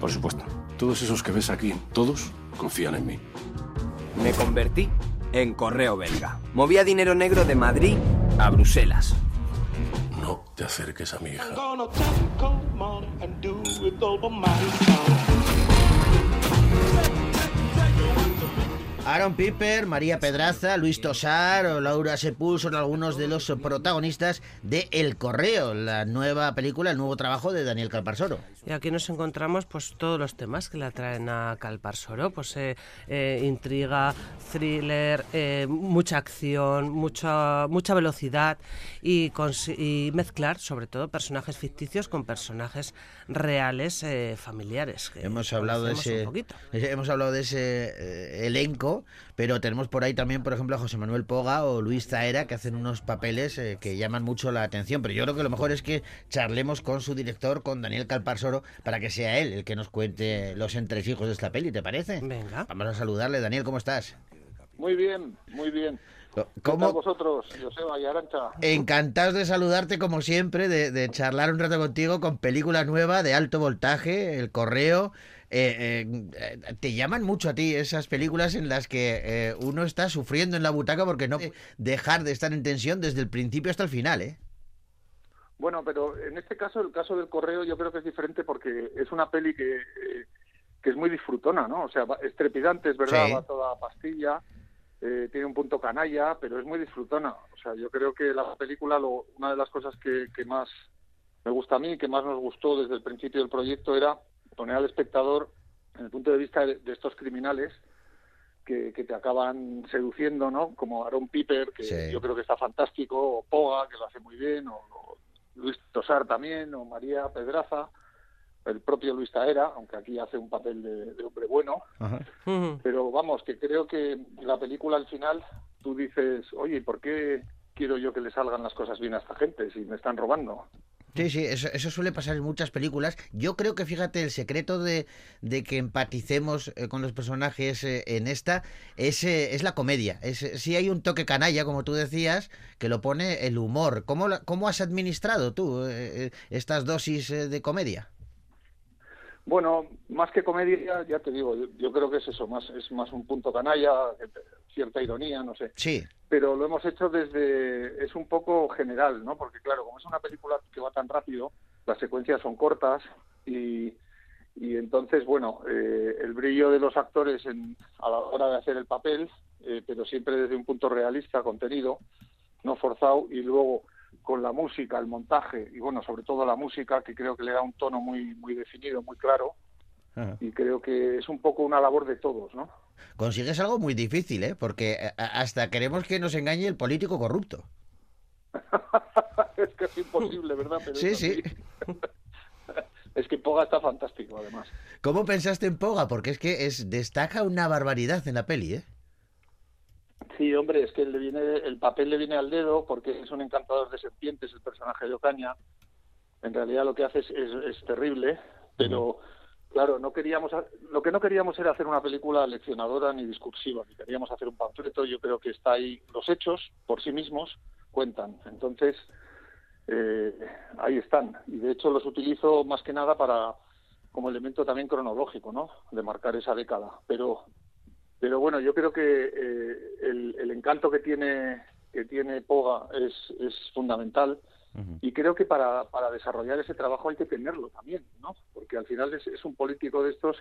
Por 0.01 0.11
supuesto. 0.11 0.43
Todos 0.77 1.01
esos 1.01 1.23
que 1.23 1.31
ves 1.31 1.49
aquí, 1.49 1.73
todos 1.93 2.31
confían 2.57 2.95
en 2.95 3.05
mí. 3.05 3.19
Me 4.21 4.33
convertí 4.33 4.89
en 5.31 5.53
correo 5.53 5.95
belga. 5.95 6.39
Movía 6.53 6.83
dinero 6.83 7.15
negro 7.15 7.45
de 7.45 7.55
Madrid 7.55 7.95
a 8.37 8.49
Bruselas. 8.49 9.15
No 10.23 10.41
te 10.55 10.63
acerques 10.63 11.13
a 11.13 11.19
mi 11.19 11.31
hija. 11.31 11.43
Aaron 19.05 19.35
Piper, 19.35 19.85
María 19.85 20.17
Pedraza, 20.19 20.77
Luis 20.77 21.01
Tosar 21.01 21.65
o 21.65 21.81
Laura 21.81 22.15
Sepul 22.15 22.57
son 22.57 22.73
algunos 22.73 23.17
de 23.17 23.27
los 23.27 23.51
protagonistas 23.61 24.41
de 24.61 24.87
El 24.91 25.17
Correo, 25.17 25.73
la 25.73 26.05
nueva 26.05 26.55
película, 26.55 26.91
el 26.91 26.97
nuevo 26.97 27.17
trabajo 27.17 27.51
de 27.51 27.65
Daniel 27.65 27.89
Calparsoro. 27.89 28.39
Y 28.65 28.71
aquí 28.71 28.91
nos 28.91 29.09
encontramos 29.09 29.65
pues 29.65 29.95
todos 29.97 30.17
los 30.17 30.37
temas 30.37 30.69
que 30.69 30.77
le 30.77 30.85
atraen 30.85 31.27
a 31.27 31.57
Calparsoro, 31.59 32.31
pues 32.31 32.55
eh, 32.55 32.77
eh, 33.09 33.41
intriga, 33.43 34.15
thriller, 34.53 35.25
eh, 35.33 35.65
mucha 35.67 36.17
acción, 36.17 36.89
mucha 36.89 37.67
mucha 37.67 37.93
velocidad 37.93 38.57
y, 39.01 39.33
y 39.77 40.11
mezclar 40.13 40.59
sobre 40.59 40.87
todo 40.87 41.09
personajes 41.09 41.57
ficticios 41.57 42.07
con 42.07 42.23
personajes 42.23 42.93
reales 43.27 44.05
familiares. 44.37 45.11
Hemos 45.15 45.51
hablado 45.51 45.83
de 45.83 45.93
ese, 45.93 46.21
hemos 46.71 47.09
hablado 47.09 47.33
de 47.33 47.41
ese 47.41 47.93
eh, 47.97 48.45
pero 49.35 49.61
tenemos 49.61 49.87
por 49.87 50.03
ahí 50.03 50.13
también, 50.13 50.43
por 50.43 50.53
ejemplo, 50.53 50.75
a 50.75 50.79
José 50.79 50.97
Manuel 50.97 51.25
Poga 51.25 51.63
o 51.63 51.81
Luis 51.81 52.07
Zaera 52.07 52.45
que 52.45 52.55
hacen 52.55 52.75
unos 52.75 53.01
papeles 53.01 53.57
eh, 53.57 53.77
que 53.79 53.97
llaman 53.97 54.23
mucho 54.23 54.51
la 54.51 54.63
atención. 54.63 55.01
Pero 55.01 55.13
yo 55.13 55.23
creo 55.23 55.35
que 55.35 55.43
lo 55.43 55.49
mejor 55.49 55.71
es 55.71 55.81
que 55.81 56.03
charlemos 56.29 56.81
con 56.81 57.01
su 57.01 57.15
director, 57.15 57.63
con 57.63 57.81
Daniel 57.81 58.07
Calparsoro, 58.07 58.63
para 58.83 58.99
que 58.99 59.09
sea 59.09 59.39
él 59.39 59.53
el 59.53 59.63
que 59.63 59.75
nos 59.75 59.89
cuente 59.89 60.55
los 60.55 60.75
entresijos 60.75 61.27
de 61.27 61.33
esta 61.33 61.51
peli. 61.51 61.71
¿Te 61.71 61.83
parece? 61.83 62.19
Venga. 62.21 62.65
Vamos 62.67 62.87
a 62.87 62.93
saludarle, 62.93 63.39
Daniel, 63.39 63.63
¿cómo 63.63 63.77
estás? 63.77 64.15
Muy 64.77 64.95
bien, 64.95 65.37
muy 65.49 65.71
bien. 65.71 65.99
¿Qué 66.35 66.51
¿Cómo? 66.61 66.91
vosotros, 66.93 67.45
Joseba 67.61 67.99
y 67.99 68.05
Arancha? 68.05 68.51
Encantados 68.61 69.33
de 69.33 69.45
saludarte 69.45 69.99
como 69.99 70.21
siempre, 70.21 70.67
de, 70.67 70.91
de 70.91 71.09
charlar 71.09 71.51
un 71.51 71.59
rato 71.59 71.77
contigo 71.79 72.19
con 72.19 72.37
película 72.37 72.83
nueva 72.85 73.23
de 73.23 73.33
alto 73.33 73.59
voltaje, 73.59 74.39
El 74.39 74.51
Correo. 74.51 75.11
Eh, 75.49 76.05
eh, 76.07 76.57
eh, 76.65 76.75
te 76.79 76.93
llaman 76.93 77.23
mucho 77.23 77.49
a 77.49 77.53
ti 77.53 77.75
esas 77.75 78.07
películas 78.07 78.55
en 78.55 78.69
las 78.69 78.87
que 78.87 79.21
eh, 79.23 79.55
uno 79.59 79.83
está 79.83 80.09
sufriendo 80.09 80.57
en 80.57 80.63
la 80.63 80.71
butaca 80.71 81.05
porque 81.05 81.27
no 81.27 81.37
puede 81.37 81.53
dejar 81.77 82.23
de 82.23 82.31
estar 82.31 82.53
en 82.53 82.63
tensión 82.63 83.01
desde 83.01 83.21
el 83.21 83.29
principio 83.29 83.69
hasta 83.69 83.83
el 83.83 83.89
final, 83.89 84.21
¿eh? 84.21 84.39
Bueno, 85.57 85.83
pero 85.83 86.17
en 86.17 86.37
este 86.37 86.57
caso, 86.57 86.81
el 86.81 86.91
caso 86.91 87.15
del 87.15 87.29
correo, 87.29 87.63
yo 87.63 87.77
creo 87.77 87.91
que 87.91 87.99
es 87.99 88.03
diferente 88.03 88.43
porque 88.43 88.91
es 88.95 89.11
una 89.11 89.29
peli 89.29 89.55
que, 89.55 89.81
que 90.81 90.89
es 90.89 90.95
muy 90.95 91.09
disfrutona, 91.09 91.67
¿no? 91.67 91.85
O 91.85 91.89
sea, 91.89 92.05
va- 92.05 92.19
es 92.21 92.35
trepidante, 92.35 92.89
es 92.89 92.97
verdad, 92.97 93.25
Sí. 93.27 93.31
va 93.31 93.43
toda 93.43 93.79
pastilla, 93.79 94.41
eh, 95.05 95.27
tiene 95.31 95.45
un 95.45 95.53
punto 95.53 95.79
canalla, 95.79 96.37
pero 96.39 96.59
es 96.59 96.65
muy 96.65 96.79
disfrutona. 96.79 97.31
O 97.31 97.57
sea, 97.61 97.75
yo 97.75 97.89
creo 97.89 98.13
que 98.13 98.33
la 98.33 98.55
película, 98.55 98.97
lo, 98.97 99.25
una 99.37 99.51
de 99.51 99.57
las 99.57 99.69
cosas 99.69 99.93
que, 99.97 100.27
que 100.33 100.45
más 100.45 100.69
me 101.43 101.51
gusta 101.51 101.75
a 101.75 101.79
mí, 101.79 101.97
que 101.97 102.07
más 102.07 102.23
nos 102.23 102.39
gustó 102.39 102.81
desde 102.81 102.95
el 102.95 103.03
principio 103.03 103.41
del 103.41 103.49
proyecto, 103.49 103.95
era 103.97 104.17
poner 104.55 104.77
al 104.77 104.85
espectador 104.85 105.49
en 105.99 106.05
el 106.05 106.09
punto 106.09 106.31
de 106.31 106.37
vista 106.37 106.65
de, 106.65 106.75
de 106.75 106.93
estos 106.93 107.15
criminales 107.15 107.73
que, 108.65 108.93
que 108.93 109.03
te 109.03 109.13
acaban 109.13 109.85
seduciendo, 109.91 110.49
¿no? 110.49 110.73
Como 110.73 111.05
Aaron 111.05 111.27
Piper, 111.27 111.73
que 111.73 111.83
Sí. 111.83 112.11
yo 112.11 112.21
creo 112.21 112.33
que 112.33 112.41
está 112.41 112.55
fantástico, 112.55 113.17
o 113.39 113.43
Poga, 113.43 113.89
que 113.89 113.97
lo 113.97 114.05
hace 114.07 114.21
muy 114.21 114.37
bien, 114.37 114.69
o, 114.69 114.75
o 114.75 115.17
Luis 115.55 115.77
Tosar 115.91 116.25
también, 116.25 116.73
o 116.73 116.85
María 116.85 117.27
Pedraza, 117.27 117.89
el 118.65 118.81
propio 118.81 119.13
Luis 119.13 119.31
Taera, 119.31 119.71
aunque 119.75 119.97
aquí 119.97 120.17
hace 120.19 120.37
un 120.37 120.49
papel 120.49 120.81
de, 120.83 121.13
de 121.13 121.23
hombre 121.23 121.45
bueno. 121.47 121.83
Pero 122.81 123.11
vamos, 123.11 123.43
que 123.43 123.57
creo 123.59 123.87
que 123.87 124.17
la 124.41 124.59
película 124.59 124.97
al 124.97 125.07
final 125.07 125.43
tú 125.81 125.95
dices, 125.95 126.45
oye, 126.53 126.77
¿y 126.77 126.81
¿por 126.81 126.99
qué 127.01 127.43
quiero 127.73 127.97
yo 127.97 128.13
que 128.13 128.21
le 128.21 128.31
salgan 128.31 128.63
las 128.63 128.73
cosas 128.73 128.99
bien 128.99 129.13
a 129.13 129.17
esta 129.17 129.35
gente 129.35 129.69
si 129.71 129.79
me 129.79 129.95
están 129.95 130.17
robando? 130.17 130.65
Sí, 131.15 131.29
sí, 131.29 131.45
eso, 131.45 131.67
eso 131.71 131.91
suele 131.91 132.11
pasar 132.11 132.35
en 132.37 132.41
muchas 132.41 132.71
películas. 132.71 133.17
Yo 133.33 133.55
creo 133.55 133.75
que, 133.75 133.85
fíjate, 133.85 134.23
el 134.23 134.31
secreto 134.31 134.79
de, 134.79 135.05
de 135.41 135.61
que 135.63 135.77
empaticemos 135.77 136.73
eh, 136.75 136.87
con 136.87 137.03
los 137.03 137.13
personajes 137.13 137.83
eh, 137.83 138.03
en 138.07 138.25
esta 138.25 138.63
es, 138.97 139.23
eh, 139.23 139.53
es 139.53 139.61
la 139.61 139.75
comedia. 139.75 140.17
Es, 140.23 140.39
sí 140.39 140.75
hay 140.75 140.89
un 140.89 141.03
toque 141.03 141.25
canalla, 141.25 141.65
como 141.65 141.83
tú 141.83 141.93
decías, 141.93 142.49
que 142.79 142.89
lo 142.89 143.01
pone 143.01 143.45
el 143.45 143.59
humor. 143.59 144.05
¿Cómo, 144.05 144.27
la- 144.27 144.39
cómo 144.39 144.67
has 144.67 144.81
administrado 144.81 145.53
tú 145.53 145.85
eh, 145.85 146.25
eh, 146.25 146.31
estas 146.49 146.83
dosis 146.83 147.29
eh, 147.29 147.47
de 147.47 147.61
comedia? 147.61 148.09
Bueno, 149.45 149.87
más 150.09 150.31
que 150.31 150.43
comedia, 150.43 151.05
ya 151.07 151.19
te 151.19 151.31
digo, 151.31 151.55
yo, 151.55 151.65
yo 151.77 151.91
creo 151.91 152.09
que 152.09 152.17
es 152.17 152.27
eso, 152.27 152.47
más 152.47 152.69
es 152.69 152.91
más 152.91 153.11
un 153.11 153.25
punto 153.25 153.51
canalla, 153.51 153.91
cierta 154.73 155.01
ironía, 155.01 155.43
no 155.43 155.53
sé. 155.55 155.71
Sí, 155.75 156.03
Pero 156.29 156.55
lo 156.55 156.65
hemos 156.65 156.83
hecho 156.85 157.09
desde, 157.09 158.03
es 158.03 158.15
un 158.15 158.27
poco 158.27 158.69
general, 158.69 159.23
¿no? 159.25 159.35
Porque 159.37 159.59
claro, 159.59 159.83
como 159.83 159.99
es 159.99 160.05
una 160.05 160.19
película 160.19 160.55
que 160.73 160.79
va 160.79 160.91
tan 160.91 161.09
rápido, 161.09 161.51
las 161.85 161.97
secuencias 161.97 162.41
son 162.41 162.55
cortas 162.55 163.03
y, 163.45 163.93
y 164.55 164.77
entonces, 164.77 165.25
bueno, 165.25 165.59
eh, 165.69 166.15
el 166.21 166.33
brillo 166.33 166.71
de 166.71 166.79
los 166.79 166.95
actores 166.95 167.45
en, 167.45 167.75
a 167.99 168.09
la 168.09 168.19
hora 168.19 168.47
de 168.47 168.57
hacer 168.57 168.77
el 168.77 168.85
papel, 168.85 169.29
eh, 169.65 169.81
pero 169.85 170.05
siempre 170.05 170.37
desde 170.37 170.55
un 170.55 170.65
punto 170.65 170.87
realista, 170.87 171.43
contenido, 171.43 171.99
no 172.63 172.77
forzado, 172.77 173.27
y 173.29 173.41
luego 173.41 173.83
con 174.23 174.41
la 174.41 174.51
música, 174.51 174.97
el 174.97 175.05
montaje, 175.07 175.69
y 175.73 175.79
bueno, 175.79 176.01
sobre 176.01 176.23
todo 176.23 176.45
la 176.45 176.55
música, 176.55 177.01
que 177.03 177.13
creo 177.13 177.35
que 177.37 177.43
le 177.43 177.51
da 177.51 177.61
un 177.61 177.73
tono 177.73 178.01
muy, 178.01 178.33
muy 178.35 178.55
definido, 178.55 179.03
muy 179.03 179.17
claro, 179.17 179.53
y 180.39 180.51
creo 180.51 180.81
que 180.81 181.17
es 181.17 181.29
un 181.29 181.39
poco 181.39 181.63
una 181.63 181.79
labor 181.81 182.05
de 182.05 182.15
todos, 182.15 182.53
¿no? 182.55 182.69
consigues 183.17 183.59
algo 183.59 183.79
muy 183.79 183.93
difícil, 183.93 184.43
¿eh? 184.43 184.55
Porque 184.55 184.93
eh, 184.93 185.11
a- 185.17 185.41
hasta 185.41 185.69
queremos 185.69 186.03
que 186.05 186.19
nos 186.19 186.35
engañe 186.35 186.67
el 186.67 186.75
político 186.77 187.19
corrupto. 187.19 187.63
es 189.57 189.69
que 189.75 189.85
es 189.85 189.97
imposible, 189.97 190.55
¿verdad? 190.55 190.77
Pero 190.83 190.95
Sí, 190.95 191.15
sí. 191.15 191.43
es 193.15 193.27
que 193.27 193.37
Poga 193.37 193.63
está 193.63 193.79
fantástico, 193.81 194.37
además. 194.39 194.67
¿Cómo 195.01 195.25
pensaste 195.25 195.65
en 195.65 195.77
Poga? 195.77 196.07
Porque 196.07 196.29
es 196.31 196.39
que 196.39 196.65
es, 196.65 196.89
destaca 196.89 197.43
una 197.43 197.67
barbaridad 197.67 198.27
en 198.27 198.35
la 198.35 198.45
peli, 198.45 198.75
¿eh? 198.75 198.83
Sí, 200.37 200.53
hombre, 200.55 200.83
es 200.83 200.91
que 200.91 201.05
le 201.05 201.17
viene, 201.19 201.39
el 201.39 201.77
papel 201.79 202.09
le 202.09 202.17
viene 202.17 202.35
al 202.35 202.49
dedo 202.49 202.85
porque 202.85 203.21
es 203.21 203.31
un 203.31 203.41
encantador 203.41 203.89
de 203.89 203.97
serpientes 203.97 204.51
el 204.53 204.61
personaje 204.61 205.07
de 205.07 205.13
Ocaña. 205.13 205.55
En 206.41 206.53
realidad 206.53 206.85
lo 206.85 206.93
que 206.95 207.03
hace 207.03 207.19
es, 207.19 207.29
es- 207.31 207.65
es 207.77 207.85
terrible, 207.85 208.39
pero 208.77 209.19
claro, 209.69 209.97
no 209.99 210.11
queríamos, 210.11 210.51
lo 210.91 211.01
que 211.01 211.11
no 211.11 211.19
queríamos 211.19 211.57
era 211.59 211.71
hacer 211.71 211.87
una 211.87 212.01
película 212.01 212.45
leccionadora 212.47 213.13
ni 213.13 213.25
discursiva, 213.25 213.83
ni 213.87 213.95
queríamos 213.95 214.29
hacer 214.31 214.47
un 214.47 214.57
panfleto. 214.57 215.05
Yo 215.05 215.19
creo 215.19 215.39
que 215.39 215.51
está 215.51 215.73
ahí, 215.73 216.01
los 216.13 216.27
hechos 216.29 216.71
por 216.85 217.01
sí 217.01 217.11
mismos 217.11 217.57
cuentan. 217.91 218.39
Entonces, 218.45 218.95
eh, 219.87 220.33
ahí 220.79 220.97
están. 220.97 221.37
Y 221.47 221.57
de 221.57 221.71
hecho 221.71 221.89
los 221.91 222.05
utilizo 222.05 222.63
más 222.63 222.81
que 222.83 222.93
nada 222.93 223.17
para 223.17 223.55
como 224.11 224.29
elemento 224.29 224.63
también 224.65 224.87
cronológico, 224.87 225.51
¿no? 225.51 225.69
De 225.91 226.03
marcar 226.03 226.35
esa 226.35 226.53
década. 226.53 226.99
Pero 227.07 227.45
pero 228.23 228.39
bueno, 228.39 228.61
yo 228.61 228.73
creo 228.73 228.93
que 228.93 229.01
eh, 229.01 229.77
el, 230.01 230.33
el 230.39 230.51
encanto 230.51 230.89
que 230.89 230.99
tiene 230.99 231.61
que 231.91 232.05
tiene 232.05 232.41
Poga 232.41 232.87
es, 232.93 233.13
es 233.37 233.53
fundamental 233.73 234.39
y 235.01 235.11
creo 235.11 235.35
que 235.35 235.43
para, 235.43 235.83
para 235.89 236.09
desarrollar 236.09 236.57
ese 236.57 236.73
trabajo 236.73 237.09
hay 237.09 237.17
que 237.17 237.25
tenerlo 237.25 237.67
también, 237.67 238.05
¿no? 238.21 238.33
Porque 238.53 238.77
al 238.77 238.85
final 238.85 239.13
es, 239.13 239.27
es 239.27 239.43
un 239.43 239.55
político 239.55 240.01
de 240.03 240.11
estos 240.11 240.37